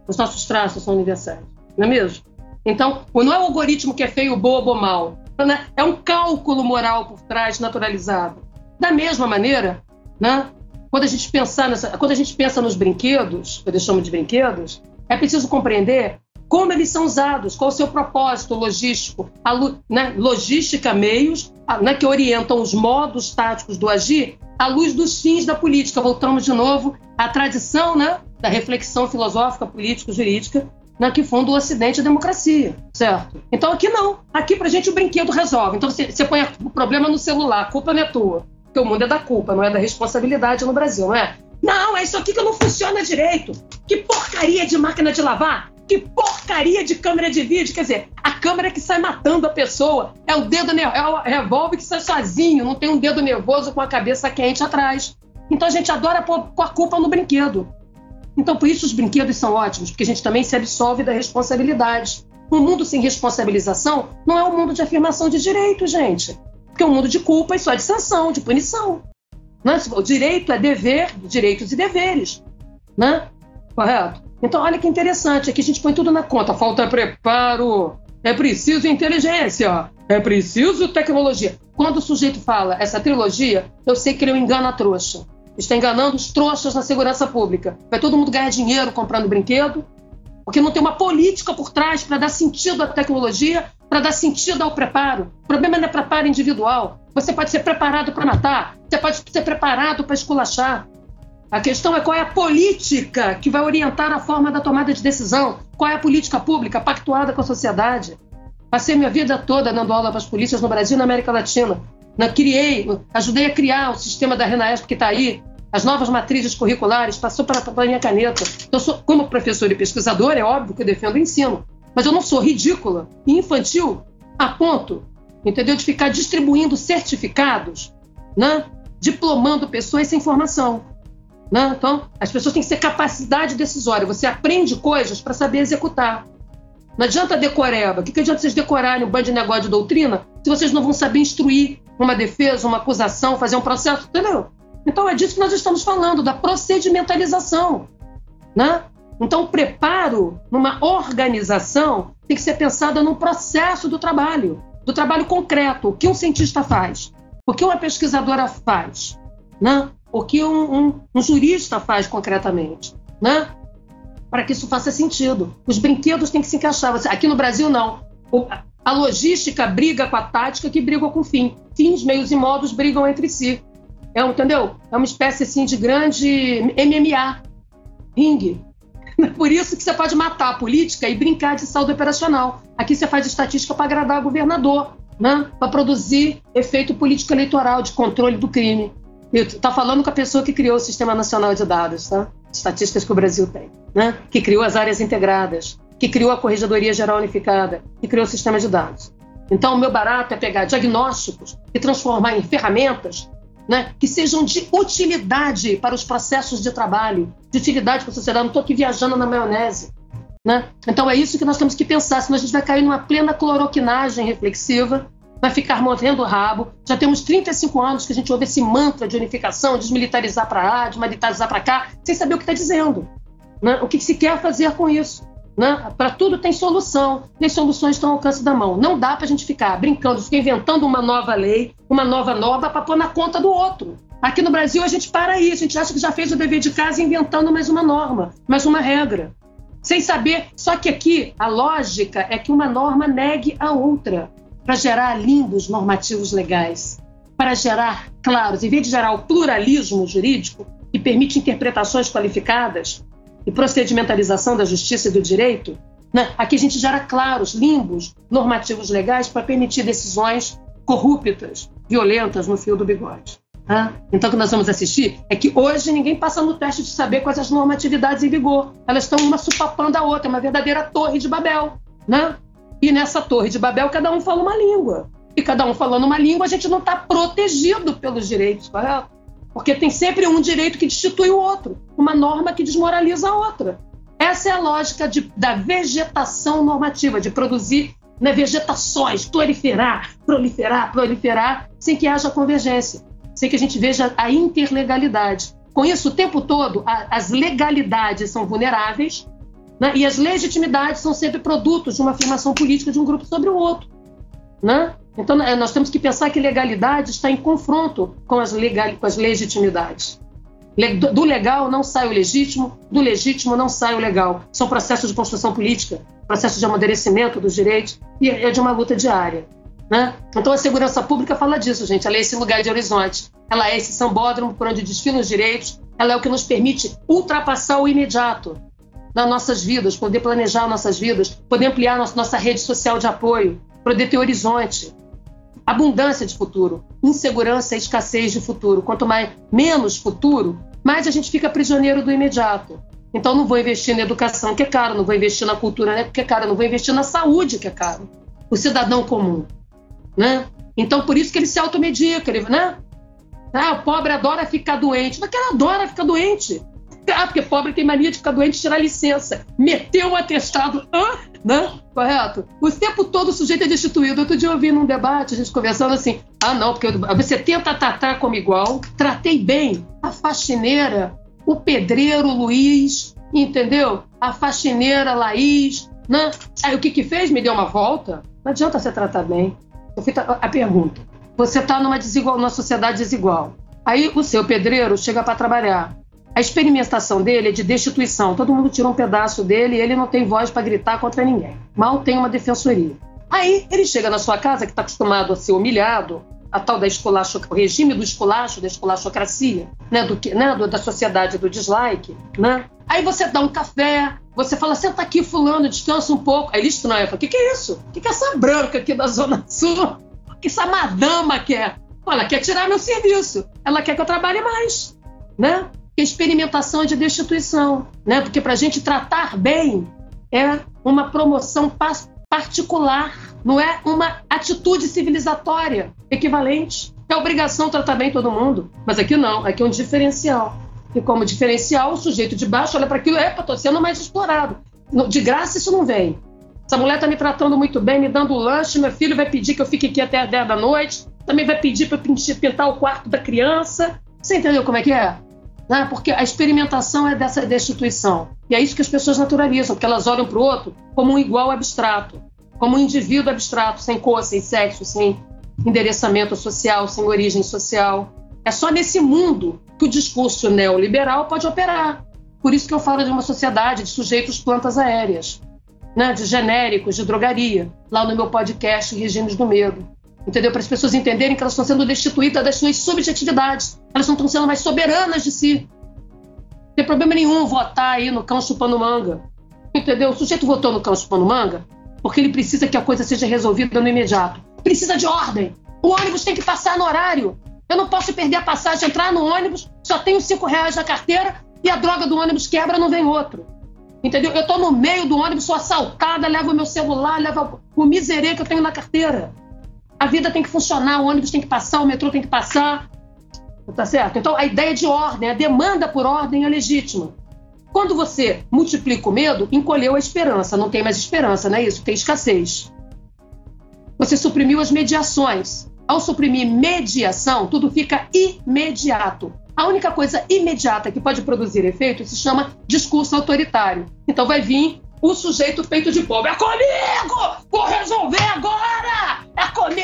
[0.08, 1.40] Os nossos traços são universais,
[1.78, 2.24] não é mesmo?
[2.66, 5.18] Então, não é o algoritmo que é feio, bobo ou mal.
[5.40, 5.68] Né?
[5.76, 8.42] É um cálculo moral por trás, naturalizado.
[8.80, 9.82] Da mesma maneira,
[10.20, 10.52] né?
[10.92, 14.12] quando, a gente pensar nessa, quando a gente pensa nos brinquedos, que eu chamo de
[14.12, 19.54] brinquedos, é preciso compreender como eles são usados, qual o seu propósito logístico, a
[19.90, 25.46] né, logística meios né, que orientam os modos táticos do agir à luz dos fins
[25.46, 26.02] da política.
[26.02, 30.68] Voltamos de novo à tradição né, da reflexão filosófica, político-jurídica
[31.00, 33.42] né, que funda o Ocidente a democracia, certo?
[33.52, 34.20] Então aqui não.
[34.34, 35.78] Aqui pra gente o brinquedo resolve.
[35.78, 38.46] Então você, você põe o problema no celular, a culpa não é tua.
[38.66, 41.36] Porque o mundo é da culpa, não é da responsabilidade no Brasil, não é?
[41.62, 43.52] Não, é isso aqui que não funciona direito.
[43.88, 45.72] Que porcaria de máquina de lavar.
[45.88, 47.74] Que porcaria de câmera de vídeo.
[47.74, 50.14] Quer dizer, a câmera que sai matando a pessoa.
[50.26, 52.66] É o dedo, é o revólver que sai sozinho.
[52.66, 55.18] Não tem um dedo nervoso com a cabeça quente atrás.
[55.50, 57.68] Então a gente adora pôr a culpa no brinquedo.
[58.38, 62.26] Então por isso os brinquedos são ótimos, porque a gente também se absolve da responsabilidade.
[62.52, 66.38] Um mundo sem responsabilização não é um mundo de afirmação de direito, gente.
[66.68, 69.04] Porque é um mundo de culpa e só de sanção, de punição.
[69.64, 69.82] Né?
[69.92, 72.44] O direito é dever, direitos e deveres.
[72.96, 73.28] Né?
[73.76, 74.27] Correto?
[74.42, 76.54] Então, olha que interessante, aqui a gente põe tudo na conta.
[76.54, 81.58] Falta preparo, é preciso inteligência, é preciso tecnologia.
[81.76, 85.26] Quando o sujeito fala essa trilogia, eu sei que ele é engana a trouxa.
[85.58, 87.78] Está enganando os trouxas na segurança pública.
[87.90, 89.84] Vai todo mundo ganhar dinheiro comprando brinquedo,
[90.46, 94.62] porque não tem uma política por trás para dar sentido à tecnologia, para dar sentido
[94.62, 95.32] ao preparo.
[95.44, 97.00] O problema não é preparo individual.
[97.14, 100.88] Você pode ser preparado para matar, você pode ser preparado para esculachar.
[101.50, 105.02] A questão é qual é a política que vai orientar a forma da tomada de
[105.02, 108.18] decisão, qual é a política pública pactuada com a sociedade.
[108.70, 111.82] Passei minha vida toda dando aula para as polícias no Brasil e na América Latina.
[112.18, 116.54] Na, criei, ajudei a criar o sistema da Renaesp que está aí, as novas matrizes
[116.54, 118.44] curriculares, passou para a minha caneta.
[118.72, 121.64] Eu sou, como professor e pesquisador, é óbvio que eu defendo o ensino,
[121.96, 124.02] mas eu não sou ridícula e infantil
[124.38, 125.04] a ponto,
[125.46, 127.94] entendeu, de ficar distribuindo certificados,
[128.36, 128.66] né,
[129.00, 130.97] diplomando pessoas sem formação.
[131.52, 131.74] Né?
[131.78, 134.06] Então, as pessoas têm que ter capacidade decisória.
[134.06, 136.26] Você aprende coisas para saber executar.
[136.98, 138.02] Não adianta decoreba.
[138.02, 140.82] O que, que adianta vocês decorarem um bando de negócio de doutrina se vocês não
[140.82, 144.08] vão saber instruir uma defesa, uma acusação, fazer um processo?
[144.08, 144.48] Entendeu?
[144.86, 147.88] Então, é disso que nós estamos falando, da procedimentalização.
[148.56, 148.84] Né?
[149.22, 155.26] Então, o preparo numa organização tem que ser pensado num processo do trabalho, do trabalho
[155.26, 155.90] concreto.
[155.90, 157.14] O que um cientista faz?
[157.46, 159.20] O que uma pesquisadora faz?
[159.62, 159.90] Né?
[160.18, 163.50] O que um, um, um jurista faz concretamente, né?
[164.30, 165.56] Para que isso faça sentido.
[165.66, 166.96] Os brinquedos têm que se encaixar.
[167.08, 168.02] Aqui no Brasil, não.
[168.84, 171.56] A logística briga com a tática que briga com o fim.
[171.76, 173.62] Fins, meios e modos brigam entre si.
[174.14, 174.76] É, entendeu?
[174.92, 177.44] É uma espécie assim de grande MMA,
[178.16, 178.60] ringue.
[179.38, 182.62] Por isso que você pode matar a política e brincar de saldo operacional.
[182.78, 185.50] Aqui você faz estatística para agradar o governador, né?
[185.60, 188.92] para produzir efeito político eleitoral de controle do crime.
[189.34, 192.28] Está falando com a pessoa que criou o Sistema Nacional de Dados, tá?
[192.52, 194.18] Estatísticas que o Brasil tem, né?
[194.32, 198.60] Que criou as áreas integradas, que criou a Corregedoria Geral Unificada, que criou o sistema
[198.60, 199.12] de dados.
[199.52, 203.30] Então, o meu barato é pegar diagnósticos e transformar em ferramentas
[203.68, 208.44] né, que sejam de utilidade para os processos de trabalho, de utilidade para a sociedade.
[208.44, 209.92] Não estou aqui viajando na maionese.
[210.46, 210.70] Né?
[210.88, 213.34] Então, é isso que nós temos que pensar, senão a gente vai cair numa plena
[213.34, 215.08] cloroquinagem reflexiva
[215.42, 216.68] vai ficar mordendo o rabo.
[216.88, 220.90] Já temos 35 anos que a gente ouve esse mantra de unificação, desmilitarizar para lá,
[220.90, 223.08] desmilitarizar para cá, sem saber o que está dizendo.
[223.62, 223.80] Né?
[223.82, 225.28] O que se quer fazer com isso?
[225.58, 225.92] Né?
[225.98, 228.78] Para tudo tem solução, e as soluções estão ao alcance da mão.
[228.78, 232.70] Não dá para a gente ficar brincando, ficar inventando uma nova lei, uma nova norma
[232.70, 233.98] para pôr na conta do outro.
[234.22, 236.60] Aqui no Brasil a gente para isso, a gente acha que já fez o dever
[236.60, 239.32] de casa inventando mais uma norma, mais uma regra.
[239.82, 244.30] Sem saber, só que aqui a lógica é que uma norma negue a outra
[244.68, 247.00] para gerar limbos normativos legais,
[247.38, 253.02] para gerar claros, em vez de gerar o pluralismo jurídico que permite interpretações qualificadas
[253.46, 255.78] e procedimentalização da justiça e do direito,
[256.14, 256.34] né?
[256.38, 262.76] aqui a gente gera claros limbos normativos legais para permitir decisões corruptas, violentas no fio
[262.76, 263.40] do bigode.
[263.66, 263.94] Né?
[264.12, 267.22] Então, o que nós vamos assistir é que hoje ninguém passa no teste de saber
[267.22, 268.74] quais as normatividades em vigor.
[268.86, 271.78] Elas estão uma supapando a outra, é uma verdadeira torre de Babel.
[272.06, 272.36] Né?
[272.82, 275.10] E nessa torre de Babel, cada um fala uma língua.
[275.36, 279.10] E cada um falando uma língua, a gente não está protegido pelos direitos, correto?
[279.54, 283.80] Porque tem sempre um direito que destitui o outro, uma norma que desmoraliza a outra.
[284.20, 291.70] Essa é a lógica de, da vegetação normativa, de produzir né, vegetações, proliferar, proliferar, proliferar,
[291.80, 293.02] sem que haja convergência,
[293.36, 295.56] sem que a gente veja a interlegalidade.
[295.74, 299.28] Com isso, o tempo todo, a, as legalidades são vulneráveis
[299.80, 299.92] né?
[299.96, 303.56] E as legitimidades são sempre produtos de uma afirmação política de um grupo sobre o
[303.56, 303.90] outro.
[304.62, 304.96] Né?
[305.18, 309.06] Então, é, nós temos que pensar que legalidade está em confronto com as, legal, com
[309.06, 310.20] as legitimidades.
[311.12, 314.44] Do legal não sai o legítimo, do legítimo não sai o legal.
[314.52, 318.96] São processos de construção política, processos de amadurecimento dos direitos e é de uma luta
[318.96, 319.48] diária.
[319.90, 320.14] Né?
[320.36, 322.06] Então, a segurança pública fala disso, gente.
[322.06, 323.32] Ela é esse lugar de horizonte.
[323.50, 325.80] Ela é esse sambódromo por onde desfilam os direitos.
[325.98, 328.62] Ela é o que nos permite ultrapassar o imediato
[329.18, 333.60] nas nossas vidas, poder planejar nossas vidas, poder ampliar nossa, nossa rede social de apoio,
[333.84, 334.94] poder ter horizonte,
[335.66, 338.84] abundância de futuro, insegurança e escassez de futuro.
[338.84, 342.80] Quanto mais menos futuro, mais a gente fica prisioneiro do imediato.
[343.12, 346.04] Então não vou investir na educação, que é caro, não vou investir na cultura, né,
[346.04, 348.08] que é caro, não vou investir na saúde, que é caro.
[348.52, 349.48] O cidadão comum,
[350.16, 350.46] né?
[350.78, 352.78] Então por isso que ele se automedica, ele, né?
[353.52, 355.20] Ah, o pobre adora ficar doente.
[355.20, 356.62] Mas que ele adora ficar doente.
[357.14, 359.46] Ah, porque pobre tem mania de ficar doente e tirar licença.
[359.58, 360.88] Meteu um atestado.
[360.94, 361.18] Hã?
[361.44, 361.72] Né?
[361.94, 362.46] Correto?
[362.62, 364.22] O tempo todo o sujeito é destituído.
[364.22, 367.74] Outro dia eu ouvi num debate, a gente conversando assim: ah, não, porque você tenta
[367.74, 368.82] tratar como igual.
[368.98, 374.04] Tratei bem a faxineira, o pedreiro Luiz, entendeu?
[374.20, 375.90] A faxineira Laís.
[376.08, 376.32] Né?
[376.64, 377.30] Aí o que que fez?
[377.30, 378.24] Me deu uma volta.
[378.44, 379.56] Não adianta você tratar bem.
[379.96, 381.02] Eu fiz a pergunta:
[381.38, 383.56] você está numa, desigual, numa sociedade desigual.
[383.86, 385.96] Aí o seu pedreiro chega para trabalhar.
[386.38, 388.36] A experimentação dele é de destituição.
[388.36, 391.58] Todo mundo tira um pedaço dele e ele não tem voz para gritar contra ninguém.
[391.76, 392.96] Mal tem uma defensoria.
[393.28, 396.22] Aí ele chega na sua casa, que está acostumado a ser humilhado,
[396.52, 400.78] a tal da esculacho, o regime do esculacho, da esculachocracia, né, do, né, do, da
[400.78, 402.66] sociedade do dislike, né?
[402.88, 406.52] Aí você dá um café, você fala, senta aqui, fulano, descansa um pouco.
[406.54, 407.82] Aí ele estranha, fala, o que, que é isso?
[407.88, 409.98] O que, que é essa branca aqui da Zona Sul?
[410.30, 411.80] O que essa madama quer?
[412.06, 413.50] Ela quer tirar meu serviço.
[413.66, 414.96] Ela quer que eu trabalhe mais,
[415.36, 415.68] né?
[415.98, 418.22] Experimentação de destituição, né?
[418.22, 419.88] Porque para a gente tratar bem
[420.32, 421.72] é uma promoção
[422.30, 426.94] particular, não é uma atitude civilizatória equivalente.
[427.10, 430.58] É obrigação tratar bem todo mundo, mas aqui não, aqui é um diferencial.
[430.94, 434.58] E como diferencial, o sujeito de baixo olha para aquilo, epa, estou sendo mais explorado.
[435.08, 436.20] De graça isso não vem.
[436.66, 439.62] Essa mulher está me tratando muito bem, me dando lanche, meu filho vai pedir que
[439.62, 443.10] eu fique aqui até as 10 da noite, também vai pedir para pintar o quarto
[443.10, 444.02] da criança.
[444.22, 445.18] Você entendeu como é que é?
[445.70, 445.86] Né?
[445.90, 448.30] porque a experimentação é dessa destituição.
[448.50, 451.20] E é isso que as pessoas naturalizam, porque elas olham para o outro como um
[451.20, 452.22] igual abstrato,
[452.58, 455.20] como um indivíduo abstrato, sem cor, sem sexo, sem
[455.66, 458.14] endereçamento social, sem origem social.
[458.46, 462.06] É só nesse mundo que o discurso neoliberal pode operar.
[462.42, 465.42] Por isso que eu falo de uma sociedade de sujeitos plantas aéreas,
[465.96, 466.14] né?
[466.14, 469.97] de genéricos, de drogaria, lá no meu podcast Regimes do Medo
[470.28, 470.52] entendeu?
[470.52, 474.28] Para as pessoas entenderem que elas estão sendo destituídas das suas subjetividades, elas não estão
[474.28, 475.68] sendo mais soberanas de si.
[476.42, 479.22] Não tem problema nenhum votar aí no cão chupando manga,
[479.74, 480.10] entendeu?
[480.10, 481.66] O sujeito votou no cão chupando manga
[482.04, 484.40] porque ele precisa que a coisa seja resolvida no imediato.
[484.64, 485.56] Precisa de ordem.
[485.82, 487.40] O ônibus tem que passar no horário.
[487.68, 491.36] Eu não posso perder a passagem, entrar no ônibus, só tenho cinco reais na carteira
[491.64, 493.46] e a droga do ônibus quebra, não vem outro.
[494.04, 494.32] Entendeu?
[494.32, 498.42] Eu estou no meio do ônibus, sou assaltada, levo meu celular, levo o miserê que
[498.42, 499.34] eu tenho na carteira.
[500.00, 502.90] A vida tem que funcionar, o ônibus tem que passar, o metrô tem que passar.
[503.76, 504.18] Tá certo?
[504.18, 507.14] Então, a ideia de ordem, a demanda por ordem é legítima.
[507.74, 510.56] Quando você multiplica o medo, encolheu a esperança.
[510.56, 511.84] Não tem mais esperança, não é isso?
[511.84, 512.72] Tem escassez.
[513.98, 515.70] Você suprimiu as mediações.
[515.88, 519.34] Ao suprimir mediação, tudo fica imediato.
[519.56, 523.86] A única coisa imediata que pode produzir efeito se chama discurso autoritário.
[524.08, 526.32] Então vai vir o sujeito feito de pobre.
[526.32, 527.46] É comigo!
[527.50, 528.67] Vou resolver agora!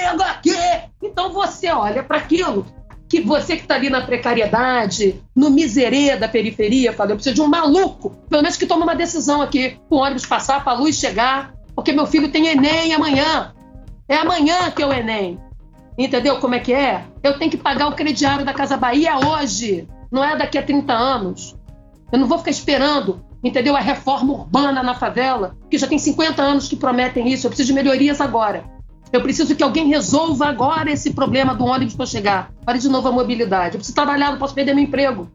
[0.05, 0.55] Aqui!
[1.01, 2.65] Então você olha para aquilo
[3.13, 7.41] que você que está ali na precariedade, no miserê da periferia, fala, eu preciso de
[7.41, 10.95] um maluco, pelo menos que tome uma decisão aqui, o ônibus passar, para a luz
[10.95, 13.53] chegar, porque meu filho tem Enem amanhã.
[14.09, 15.39] É amanhã que é o Enem.
[15.95, 17.05] Entendeu como é que é?
[17.21, 20.91] Eu tenho que pagar o crediário da Casa Bahia hoje, não é daqui a 30
[20.91, 21.55] anos.
[22.11, 23.75] Eu não vou ficar esperando, entendeu?
[23.75, 27.45] A reforma urbana na favela, que já tem 50 anos que prometem isso.
[27.45, 28.72] Eu preciso de melhorias agora.
[29.13, 32.51] Eu preciso que alguém resolva agora esse problema do ônibus para chegar.
[32.65, 33.75] Pare de novo a mobilidade.
[33.75, 35.31] Eu preciso trabalhar, não posso perder meu emprego.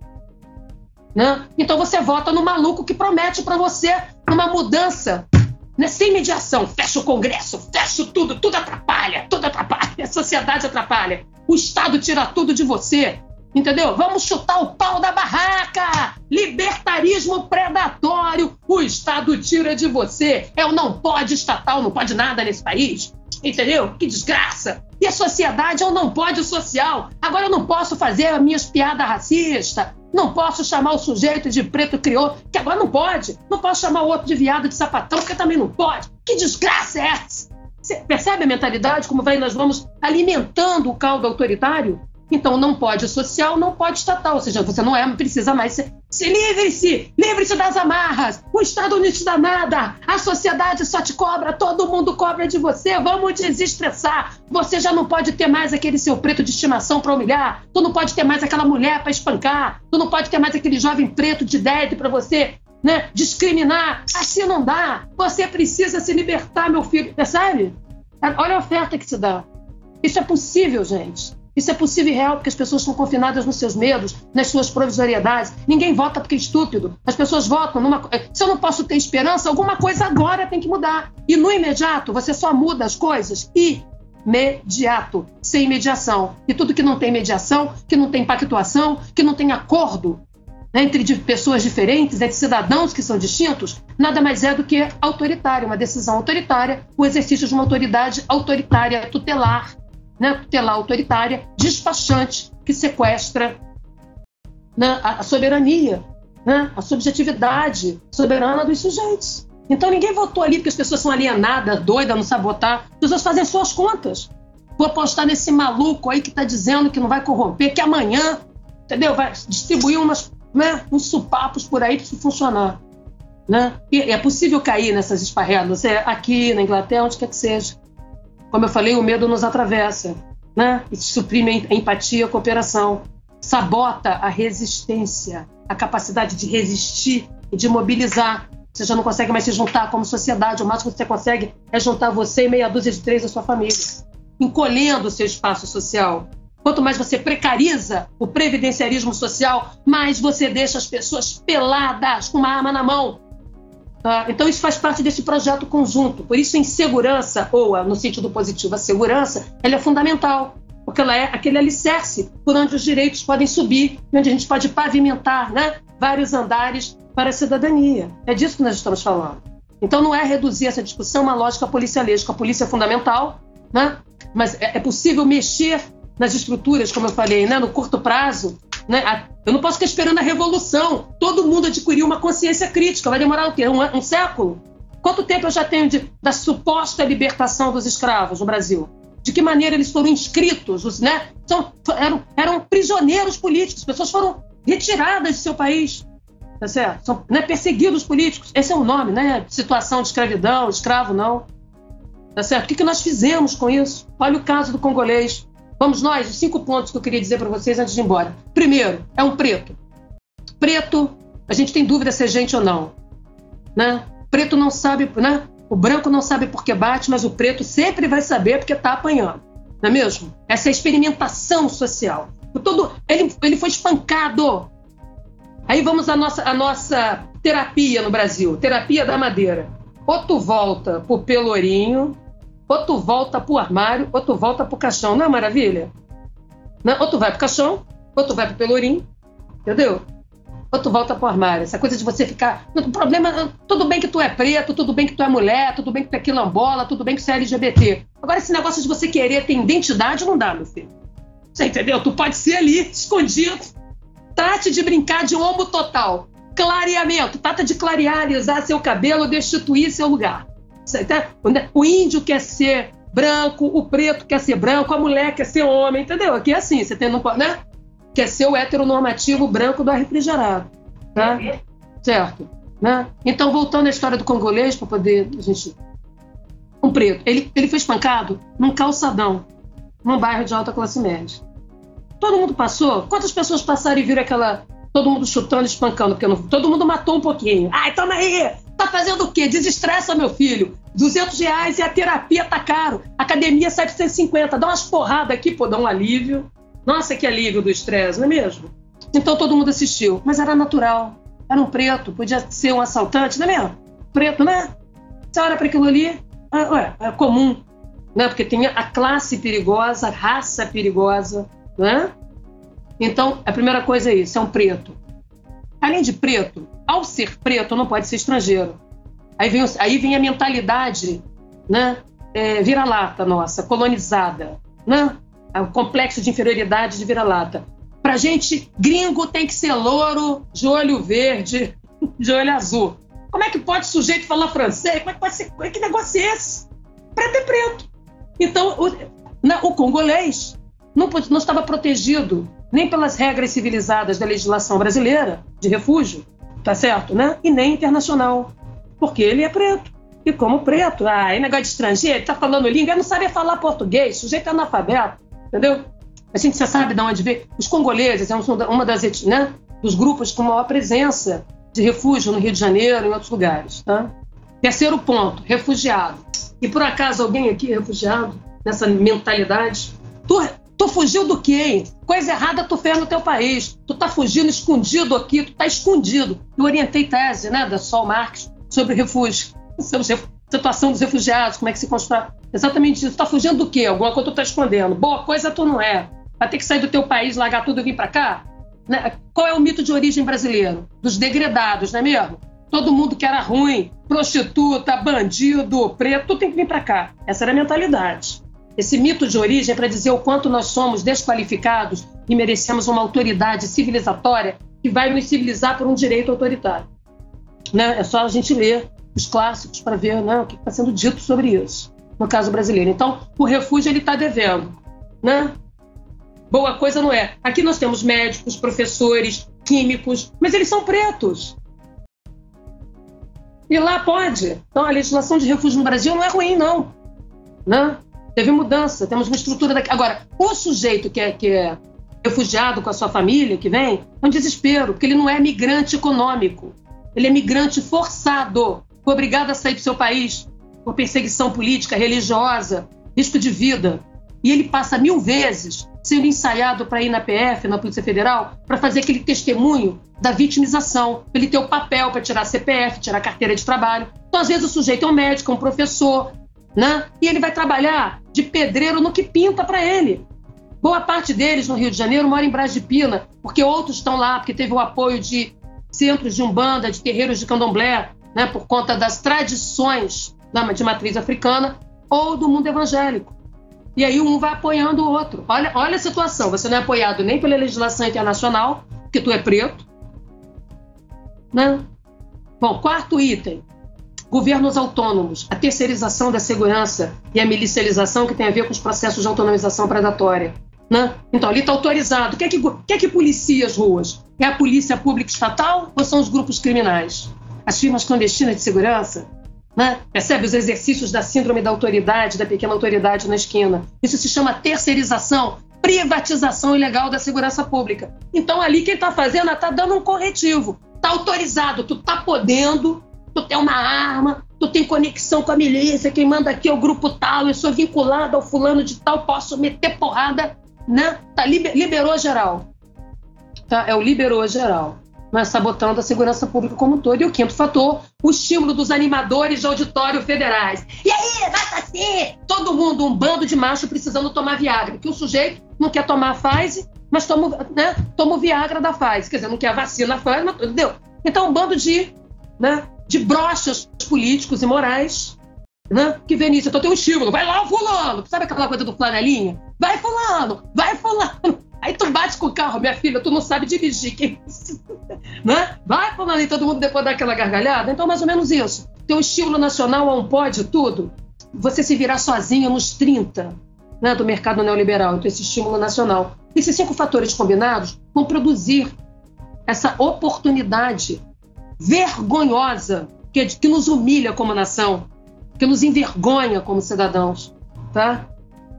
[1.15, 1.47] Né?
[1.57, 3.97] Então você vota no maluco que promete para você
[4.29, 5.29] uma mudança
[5.77, 5.87] né?
[5.87, 6.67] sem mediação.
[6.67, 9.95] Fecha o Congresso, fecha tudo, tudo atrapalha, tudo atrapalha.
[10.03, 11.25] A sociedade atrapalha.
[11.47, 13.21] O Estado tira tudo de você.
[13.55, 13.97] Entendeu?
[13.97, 16.17] Vamos chutar o pau da barraca!
[16.29, 18.59] Libertarismo predatório!
[18.67, 20.51] O Estado tira de você.
[20.57, 23.17] É o não pode estatal, não pode nada nesse país.
[23.43, 23.95] Entendeu?
[23.99, 24.85] Que desgraça!
[25.01, 27.11] E a sociedade o não pode social.
[27.23, 29.87] Agora eu não posso fazer as minhas piadas racistas.
[30.13, 33.39] Não posso chamar o sujeito de preto crioulo, que agora não pode.
[33.51, 36.09] Não posso chamar o outro de viado de sapatão, porque também não pode.
[36.25, 37.49] Que desgraça é essa?
[37.81, 39.07] Você percebe a mentalidade?
[39.07, 42.01] Como vai, nós vamos alimentando o caldo autoritário?
[42.31, 45.93] Então não pode social, não pode estatal, ou seja, você não é, precisa mais ser.
[46.11, 48.43] Se livre-se, livre-se das amarras.
[48.53, 49.97] O Estado não te dá nada.
[50.07, 52.99] A sociedade só te cobra, todo mundo cobra de você.
[52.99, 54.39] Vamos desestressar.
[54.51, 57.65] Você já não pode ter mais aquele seu preto de estimação para humilhar.
[57.73, 59.83] Tu não pode ter mais aquela mulher para espancar.
[59.91, 64.05] Tu não pode ter mais aquele jovem preto de ideia para você né, discriminar.
[64.15, 65.07] Assim não dá.
[65.17, 67.15] Você precisa se libertar, meu filho.
[67.15, 67.75] Percebe?
[68.23, 69.45] Olha a oferta que se dá.
[70.03, 71.38] Isso é possível, gente.
[71.59, 74.71] Isso é possível e real porque as pessoas estão confinadas nos seus medos, nas suas
[74.71, 75.53] provisoriedades.
[75.67, 76.97] Ninguém vota porque é estúpido.
[77.05, 78.09] As pessoas votam numa.
[78.33, 81.13] Se eu não posso ter esperança, alguma coisa agora tem que mudar.
[81.27, 83.51] E no imediato, você só muda as coisas
[84.25, 86.37] imediato, sem mediação.
[86.47, 90.21] E tudo que não tem mediação, que não tem pactuação, que não tem acordo
[90.73, 95.67] né, entre pessoas diferentes, entre cidadãos que são distintos, nada mais é do que autoritário,
[95.67, 99.75] uma decisão autoritária, o exercício de uma autoridade autoritária tutelar
[100.19, 103.59] né, tutelar autoritária, despachante, que sequestra
[104.77, 106.03] né, a, soberania,
[106.45, 109.49] né, a subjetividade soberana dos sujeitos.
[109.71, 112.87] Então ninguém votou ali porque as pessoas são alienadas, doidas, não sabem votar.
[112.93, 114.31] As pessoas fazem suas contas.
[114.79, 118.39] Vou apostar nesse maluco aí que está dizendo que não vai corromper, que amanhã,
[118.85, 119.15] entendeu?
[119.15, 122.81] Vai distribuir umas, né, uns supapos por aí para funcionar.
[123.49, 123.75] Né?
[123.91, 127.77] E é possível cair nessas esparrelas, é aqui na Inglaterra, onde quer que seja.
[128.51, 130.15] Como eu falei, o medo nos atravessa,
[130.57, 130.85] né?
[130.91, 133.03] E suprime a empatia, a cooperação,
[133.41, 138.49] sabota a resistência, a capacidade de resistir e de mobilizar.
[138.73, 141.79] Você já não consegue mais se juntar como sociedade, o máximo que você consegue é
[141.81, 143.77] juntar você e meia dúzia de três da sua família,
[144.41, 146.29] encolhendo o seu espaço social.
[146.63, 152.49] Quanto mais você precariza o previdenciarismo social, mais você deixa as pessoas peladas com uma
[152.49, 153.21] arma na mão,
[154.09, 154.25] Tá?
[154.27, 156.23] Então, isso faz parte desse projeto conjunto.
[156.23, 161.15] Por isso, a insegurança, ou no sentido positivo, a segurança, ela é fundamental, porque ela
[161.15, 165.75] é aquele alicerce por onde os direitos podem subir, onde a gente pode pavimentar né,
[166.01, 168.11] vários andares para a cidadania.
[168.27, 169.43] É disso que nós estamos falando.
[169.83, 172.33] Então, não é reduzir essa discussão a uma lógica policialesca.
[172.33, 173.99] A polícia é fundamental, né?
[174.35, 175.83] mas é, é possível mexer
[176.19, 179.27] nas estruturas, como eu falei, né, no curto prazo, né?
[179.49, 181.09] Eu não posso ficar esperando a revolução.
[181.19, 183.09] Todo mundo adquirir uma consciência crítica.
[183.09, 183.67] Vai demorar o quê?
[183.67, 184.61] Um, um século?
[185.01, 188.91] Quanto tempo eu já tenho de, da suposta libertação dos escravos no Brasil?
[189.23, 190.85] De que maneira eles foram inscritos?
[190.85, 191.29] Os, né?
[191.47, 193.85] São, eram, eram prisioneiros políticos.
[193.85, 196.07] Pessoas foram retiradas de seu país.
[196.61, 197.07] Tá certo?
[197.07, 198.51] São né, perseguidos políticos.
[198.55, 199.47] Esse é o nome, né?
[199.49, 201.47] Situação de escravidão, escravo não.
[202.35, 202.65] Tá certo?
[202.65, 204.07] O que, que nós fizemos com isso?
[204.19, 205.48] Olha o caso do congolês.
[205.79, 208.35] Vamos nós, os cinco pontos que eu queria dizer para vocês antes de ir embora.
[208.53, 209.77] Primeiro, é um preto.
[210.59, 211.11] Preto,
[211.47, 212.93] a gente tem dúvida se é gente ou não.
[213.77, 214.05] Né?
[214.31, 215.45] Preto não sabe, né?
[215.71, 218.95] O branco não sabe por que bate, mas o preto sempre vai saber porque está
[218.95, 219.41] apanhando.
[219.81, 220.35] Não é mesmo?
[220.49, 222.31] Essa é a experimentação social.
[222.65, 224.69] Todo, ele, ele foi espancado.
[225.67, 229.69] Aí vamos à nossa, à nossa terapia no Brasil, terapia da madeira.
[230.07, 232.17] Ou tu volta pro pelourinho,
[232.69, 235.17] ou tu volta pro armário, ou tu volta pro caixão.
[235.17, 235.91] Não é maravilha?
[236.85, 239.07] Não, ou tu vai pro caixão, ou tu vai pro pelourinho,
[239.61, 240.03] entendeu?
[240.71, 241.65] ou tu volta pro armário.
[241.65, 242.69] Essa coisa de você ficar.
[242.75, 243.53] O problema.
[243.67, 246.11] Tudo bem que tu é preto, tudo bem que tu é mulher, tudo bem que
[246.11, 248.05] tu é quilombola, tudo bem que tu é LGBT.
[248.23, 250.89] Agora, esse negócio de você querer ter identidade não dá, meu filho.
[251.53, 252.03] Você entendeu?
[252.03, 253.59] Tu pode ser ali, escondido.
[254.35, 256.29] Trate de brincar de homo total.
[256.55, 257.39] Clareamento.
[257.39, 260.47] Trata de clarearizar seu cabelo, destituir seu lugar.
[261.75, 266.03] O índio quer ser branco, o preto quer ser branco, a mulher quer ser homem,
[266.03, 266.35] entendeu?
[266.35, 267.59] Aqui é assim, você tem, né?
[268.15, 270.71] Quer ser o heteronormativo branco do refrigerado,
[271.15, 271.39] tá?
[272.03, 272.49] Certo,
[272.81, 273.07] né?
[273.25, 275.75] Então, voltando à história do congolês, para poder a gente...
[276.83, 279.45] Um preto, ele, ele foi espancado num calçadão,
[280.05, 281.41] num bairro de alta classe média.
[282.21, 283.03] Todo mundo passou?
[283.03, 284.65] Quantas pessoas passaram e viram aquela...
[284.93, 286.37] Todo mundo chutando, espancando, porque não...
[286.37, 287.69] todo mundo matou um pouquinho.
[287.73, 288.53] Ai, toma aí!
[288.79, 289.49] Tá fazendo o quê?
[289.49, 290.79] Desestressa, meu filho.
[290.95, 293.03] 200 reais e a terapia tá caro.
[293.19, 294.57] Academia 750.
[294.57, 296.49] Dá umas porradas aqui, pô, dá um alívio.
[296.87, 298.71] Nossa, que alívio do estresse, não é mesmo?
[299.13, 300.23] Então todo mundo assistiu.
[300.25, 301.17] Mas era natural.
[301.51, 302.13] Era um preto.
[302.13, 303.77] Podia ser um assaltante, não é mesmo?
[304.13, 304.73] Preto, né?
[305.31, 306.19] Você olha para aquilo ali,
[306.53, 307.57] ah, ué, é comum.
[308.15, 308.29] Né?
[308.29, 312.13] Porque tem a classe perigosa, a raça perigosa, né?
[313.01, 314.97] Então, a primeira coisa é isso, é um preto.
[315.81, 318.81] Além de preto, ao ser preto, não pode ser estrangeiro.
[319.39, 321.23] Aí vem, aí vem a mentalidade
[321.69, 321.99] né,
[322.35, 325.17] é, vira-lata nossa, colonizada, né?
[325.55, 327.65] o complexo de inferioridade de vira-lata.
[328.03, 331.77] Para gente, gringo tem que ser louro, de olho verde,
[332.19, 332.97] de olho azul.
[333.31, 334.99] Como é que pode sujeito falar francês?
[334.99, 335.51] Como é que pode ser?
[335.51, 336.69] Que negócio é esse?
[337.15, 337.91] Preto é preto.
[338.41, 338.97] Então, o,
[339.43, 340.59] na, o congolês
[340.95, 346.25] não, não estava protegido nem pelas regras civilizadas da legislação brasileira de refúgio,
[346.63, 347.39] tá certo, né?
[347.43, 348.53] E nem internacional,
[348.99, 349.91] porque ele é preto.
[350.25, 354.19] E como preto, ah, é negócio de estrangeiro, tá falando língua, não sabe falar português,
[354.19, 355.85] sujeito é analfabeto, entendeu?
[356.35, 357.47] A gente já sabe de onde veio.
[357.59, 359.53] Os congoleses é uma das né,
[359.83, 363.83] dos grupos com maior presença de refúgio no Rio de Janeiro e em outros lugares,
[363.83, 364.11] tá?
[364.61, 366.19] Terceiro ponto, refugiado.
[366.61, 369.95] E por acaso alguém aqui é refugiado nessa mentalidade?
[370.27, 370.49] Tu,
[370.79, 371.85] Tu fugiu do quê?
[372.07, 373.77] Coisa errada tu fez no teu país.
[373.85, 376.41] Tu tá fugindo escondido aqui, tu tá escondido.
[376.57, 379.49] Eu orientei tese, né, da Sol Marques sobre refúgio,
[379.81, 380.07] sobre
[380.49, 382.29] situação dos refugiados, como é que se constrói.
[382.53, 383.11] Exatamente isso.
[383.11, 383.87] Tu tá fugindo do quê?
[383.87, 384.95] Alguma coisa tu tá escondendo.
[384.95, 386.09] Boa coisa tu não é.
[386.39, 388.45] Vai ter que sair do teu país, largar tudo e vir para cá?
[388.89, 389.15] Né?
[389.35, 390.89] Qual é o mito de origem brasileiro?
[391.03, 392.39] Dos degredados, não é mesmo?
[392.71, 397.11] Todo mundo que era ruim, prostituta, bandido, preto, tudo tem que vir para cá.
[397.27, 398.43] Essa era a mentalidade.
[398.79, 403.03] Esse mito de origem é para dizer o quanto nós somos desqualificados e merecemos uma
[403.03, 406.87] autoridade civilizatória que vai nos civilizar por um direito autoritário.
[407.75, 407.99] Né?
[407.99, 411.21] É só a gente ler os clássicos para ver né, o que está sendo dito
[411.21, 412.89] sobre isso, no caso brasileiro.
[412.89, 414.73] Então, o refúgio ele está devendo.
[415.21, 415.53] Né?
[416.49, 417.35] Boa coisa não é.
[417.43, 421.57] Aqui nós temos médicos, professores, químicos, mas eles são pretos.
[423.69, 424.63] E lá pode.
[424.71, 426.95] Então, a legislação de refúgio no Brasil não é ruim, não.
[427.67, 427.99] Né?
[428.39, 429.91] Teve mudança, temos uma estrutura daqui.
[429.91, 431.77] Agora, o sujeito que é, que é
[432.25, 435.97] refugiado com a sua família, que vem, é um desespero, porque ele não é migrante
[435.97, 436.73] econômico.
[437.17, 440.49] Ele é migrante forçado, foi obrigado a sair do seu país
[440.85, 443.99] por perseguição política, religiosa, risco de vida.
[444.45, 448.77] E ele passa mil vezes sendo ensaiado para ir na PF, na Polícia Federal, para
[448.77, 453.65] fazer aquele testemunho da vitimização, ele ter o papel para tirar CPF, tirar carteira de
[453.65, 454.07] trabalho.
[454.29, 456.31] Então, às vezes, o sujeito é um médico, é um professor,
[456.75, 457.07] né?
[457.21, 460.27] E ele vai trabalhar de pedreiro no que pinta para ele.
[460.81, 464.17] Boa parte deles no Rio de Janeiro mora em Brás de Pina, porque outros estão
[464.17, 465.53] lá, porque teve o apoio de
[465.91, 470.37] centros de umbanda, de terreiros de candomblé, né, por conta das tradições
[470.75, 473.35] de matriz africana ou do mundo evangélico.
[473.97, 475.45] E aí um vai apoiando o outro.
[475.49, 479.39] Olha, olha a situação, você não é apoiado nem pela legislação internacional, porque tu é
[479.39, 479.85] preto.
[481.53, 481.81] Né?
[482.61, 483.63] Bom, quarto item,
[484.31, 488.79] governos autônomos, a terceirização da segurança e a milicialização que tem a ver com os
[488.79, 490.55] processos de autonomização predatória.
[490.91, 491.15] Né?
[491.33, 492.35] Então, ali está autorizado.
[492.35, 492.63] O que, é que,
[492.93, 494.25] é que policia as ruas?
[494.39, 497.31] É a polícia pública estatal ou são os grupos criminais?
[497.67, 499.27] As firmas clandestinas de segurança?
[499.77, 499.99] Né?
[500.13, 503.85] Percebe os exercícios da síndrome da autoridade, da pequena autoridade na esquina?
[504.03, 508.13] Isso se chama terceirização, privatização ilegal da segurança pública.
[508.33, 510.79] Então, ali quem está fazendo está dando um corretivo.
[510.97, 513.05] Está autorizado, tu está podendo
[513.43, 516.77] tu tem uma arma, tu tem conexão com a milícia, quem manda aqui é o
[516.77, 521.19] grupo tal, eu sou vinculado ao fulano de tal, posso meter porrada, né?
[521.37, 522.69] Tá, liberou geral.
[523.69, 523.85] Tá?
[523.87, 524.99] É o liberou geral.
[525.35, 527.21] É sabotando a segurança pública como um todo.
[527.21, 530.87] E o quinto fator, o estímulo dos animadores de auditório federais.
[531.05, 532.39] E aí, assim!
[532.47, 534.97] Todo mundo, um bando de macho precisando tomar Viagra.
[534.97, 539.29] Que o sujeito não quer tomar a Pfizer, mas tomo, né, tomo Viagra da Pfizer.
[539.29, 540.95] Quer dizer, não quer a vacina Pfizer, mas, entendeu?
[541.23, 542.15] Então, um bando de,
[542.59, 545.39] né, de brochas políticos e morais
[545.91, 546.69] né, que nisso.
[546.69, 548.25] Então tem um estímulo, vai lá, fulano.
[548.27, 549.61] Sabe aquela coisa do flanelinha?
[549.79, 551.59] Vai, fulano, vai, fulano.
[551.81, 554.15] Aí tu bate com o carro, minha filha, tu não sabe dirigir.
[554.15, 554.39] Que
[555.45, 555.79] né?
[555.87, 557.91] Vai, fulano, e todo mundo depois dá aquela gargalhada.
[557.91, 558.89] Então, mais ou menos isso.
[559.07, 561.11] Tem um estímulo nacional um pode tudo.
[561.55, 563.55] Você se virar sozinho nos 30
[564.03, 565.17] né, do mercado neoliberal.
[565.17, 566.37] Então, esse estímulo nacional.
[566.55, 568.93] Esses cinco fatores combinados vão produzir
[569.67, 571.23] essa oportunidade
[571.79, 575.09] vergonhosa que, que nos humilha como nação,
[575.59, 577.55] que nos envergonha como cidadãos,
[577.93, 578.29] tá?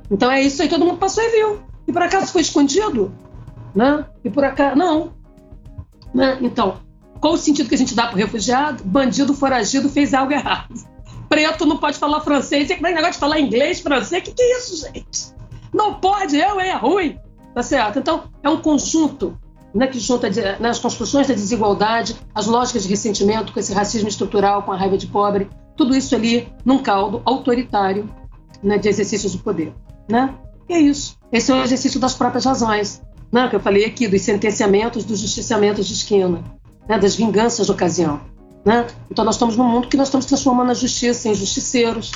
[0.10, 1.60] Então é isso aí, todo mundo passou e viu.
[1.88, 3.14] E por acaso foi escondido?
[3.74, 4.06] Né?
[4.24, 5.14] E por acaso, não.
[6.14, 6.38] Né?
[6.42, 6.80] Então,
[7.20, 8.84] qual o sentido que a gente dá para o refugiado?
[8.84, 10.74] Bandido foragido fez algo errado.
[11.28, 14.58] Preto não pode falar francês, e que negócio de falar inglês, francês, que que é
[14.58, 15.34] isso, gente?
[15.72, 17.20] Não pode, eu, é ruim.
[17.54, 18.00] Tá certo?
[18.00, 19.38] Então, é um conjunto
[19.88, 24.64] que junta né, as construções da desigualdade, as lógicas de ressentimento, com esse racismo estrutural,
[24.64, 28.10] com a raiva de pobre, tudo isso ali num caldo autoritário
[28.64, 29.74] né, de exercício de poder.
[30.10, 30.34] Né?
[30.68, 31.18] E é isso.
[31.32, 33.02] Esse é o exercício das próprias razões,
[33.32, 36.44] né, que eu falei aqui, dos sentenciamentos, dos justiciamentos de esquina,
[36.88, 38.22] né, das vinganças de ocasião.
[38.66, 38.88] Né?
[39.10, 42.12] Então nós estamos num mundo que nós estamos transformando a justiça em justiceiros.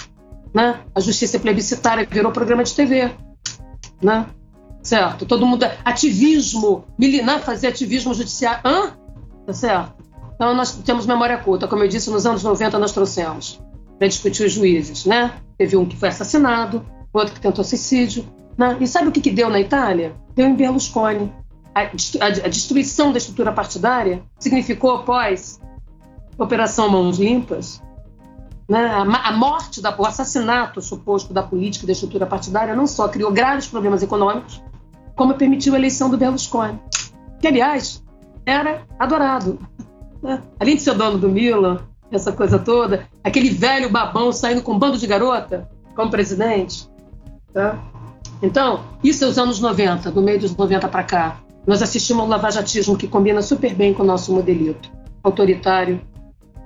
[0.54, 0.80] Né?
[0.94, 3.12] A justiça plebiscitária virou programa de TV.
[4.02, 4.26] Né?
[4.84, 5.26] Certo?
[5.26, 5.64] Todo mundo.
[5.64, 8.62] É ativismo, militar, fazer ativismo judiciário.
[8.66, 8.92] Hã?
[9.46, 10.04] Tá certo?
[10.36, 11.68] Então nós temos memória curta.
[11.68, 13.62] Como eu disse, nos anos 90 nós trouxemos
[13.98, 15.34] para discutir os juízes, né?
[15.58, 18.26] Teve um que foi assassinado, outro que tentou suicídio.
[18.58, 18.78] Né?
[18.82, 20.14] E sabe o que, que deu na Itália?
[20.36, 21.32] Deu em Berlusconi.
[21.74, 25.60] A, a, a destruição da estrutura partidária significou, após
[26.38, 27.82] Operação Mãos Limpas,
[28.68, 28.86] né?
[28.86, 33.08] A, a, morte, da, o assassinato suposto da política e da estrutura partidária não só
[33.08, 34.62] criou graves problemas econômicos,
[35.16, 36.80] como permitiu a eleição do Berlusconi,
[37.40, 38.04] que, aliás,
[38.46, 39.60] era adorado.
[40.22, 40.42] Né?
[40.60, 41.80] Além de ser dono do Milan,
[42.12, 46.88] essa coisa toda, aquele velho babão saindo com um bando de garota como presidente.
[47.54, 47.80] Tá?
[48.42, 51.40] Então, isso é os anos 90, do meio dos 90 para cá.
[51.66, 54.92] Nós assistimos um lavajatismo que combina super bem com o nosso modelito.
[55.24, 56.02] Autoritário,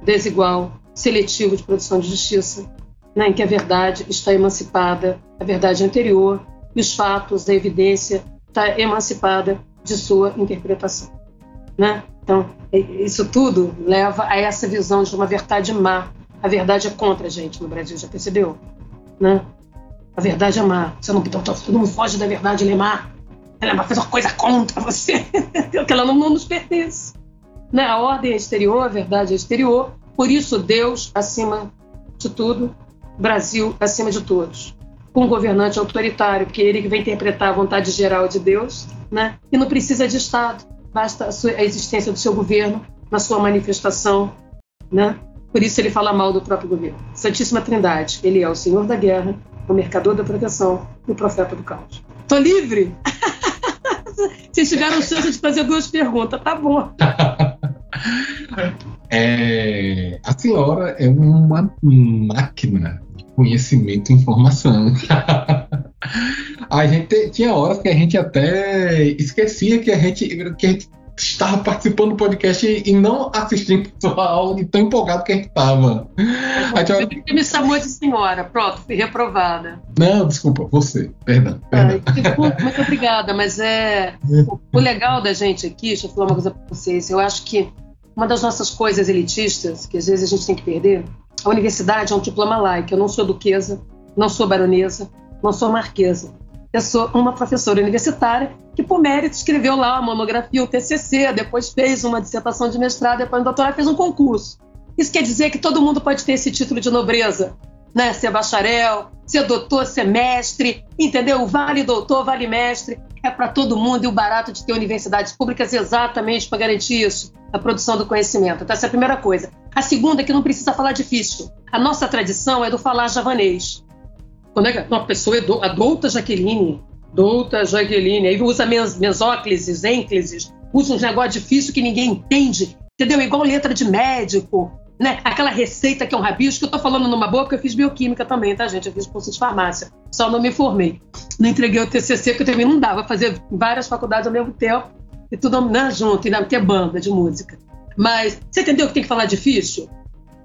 [0.04, 2.68] desigual, seletivo de produção de justiça,
[3.16, 6.42] né, em que a verdade está emancipada, a verdade anterior,
[6.76, 11.12] e os fatos, a evidência está emancipada de sua interpretação.
[11.78, 12.04] Né?
[12.24, 16.12] Então, isso tudo leva a essa visão de uma verdade má.
[16.42, 18.58] A verdade é contra a gente no Brasil, já percebeu?
[19.20, 19.42] Né?
[20.16, 20.94] A verdade é má.
[21.00, 23.08] Você não, então, todo mundo foge da verdade, ela é má.
[23.60, 25.26] Ela é faz uma coisa contra você,
[25.72, 27.14] porque ela não, não nos pertence.
[27.72, 27.86] Né?
[27.86, 29.94] A ordem é exterior, a verdade é exterior.
[30.16, 31.72] Por isso, Deus acima
[32.18, 32.76] de tudo,
[33.18, 34.77] Brasil acima de todos
[35.18, 39.40] com um governante autoritário, que ele que vem interpretar a vontade geral de Deus, né?
[39.52, 40.64] E não precisa de Estado,
[40.94, 44.32] basta a, sua, a existência do seu governo na sua manifestação,
[44.92, 45.18] né?
[45.52, 47.00] Por isso ele fala mal do próprio governo.
[47.16, 49.34] Santíssima Trindade, ele é o Senhor da guerra,
[49.68, 52.04] o mercador da proteção e o profeta do caos.
[52.28, 52.96] Tô livre?
[54.54, 56.92] Vocês tiveram chance de fazer duas perguntas, tá bom.
[59.10, 63.02] É, a senhora é uma máquina
[63.38, 64.92] conhecimento e informação.
[66.68, 70.28] a gente tinha horas que a gente até esquecia que a gente,
[70.58, 75.24] que a gente estava participando do podcast e, não assistindo a aula de tão empolgado
[75.24, 76.08] que a gente estava.
[76.16, 79.80] Você me chamou de senhora, pronto, fui reprovada.
[79.98, 81.62] Não, desculpa, você, perdão.
[81.70, 82.00] perdão.
[82.14, 84.16] desculpa, muito obrigada, mas é
[84.48, 87.44] o, o legal da gente aqui, deixa eu falar uma coisa para vocês, eu acho
[87.44, 87.70] que
[88.16, 91.04] uma das nossas coisas elitistas, que às vezes a gente tem que perder,
[91.48, 92.94] a universidade é um diploma laico.
[92.94, 93.82] Eu não sou duquesa,
[94.16, 95.10] não sou baronesa,
[95.42, 96.34] não sou marquesa.
[96.74, 101.70] Eu sou uma professora universitária que, por mérito, escreveu lá uma monografia, o TCC, depois
[101.70, 104.60] fez uma dissertação de mestrado, depois de doutorado fez um concurso.
[104.98, 107.56] Isso quer dizer que todo mundo pode ter esse título de nobreza,
[107.94, 108.14] né?
[108.14, 111.46] Ser bacharel, ser doutor, ser mestre, entendeu?
[111.46, 115.74] Vale doutor, vale mestre, é para todo mundo e o barato de ter universidades públicas
[115.74, 118.64] exatamente para garantir isso, a produção do conhecimento.
[118.64, 119.52] Então, essa é a primeira coisa.
[119.76, 121.52] A segunda é que não precisa falar difícil.
[121.72, 123.84] A nossa tradição é do falar javanês.
[124.54, 126.82] Quando é uma pessoa é a douta Jaqueline,
[127.14, 133.22] douta Jaqueline, aí usa mesóclises, ênclises, usa uns negócios difíceis que ninguém entende, entendeu?
[133.22, 135.20] Igual letra de médico, né?
[135.24, 138.26] Aquela receita que é um rabisco, que eu tô falando numa porque eu fiz bioquímica
[138.26, 138.88] também, tá, gente?
[138.88, 141.02] Eu fiz curso de farmácia, só não me formei.
[141.40, 144.90] Não entreguei o TCC, porque também não dava fazer várias faculdades ao mesmo tempo,
[145.32, 147.60] e tudo né, junto, e não ter banda de música.
[147.96, 149.90] Mas você entendeu que tem que falar difícil?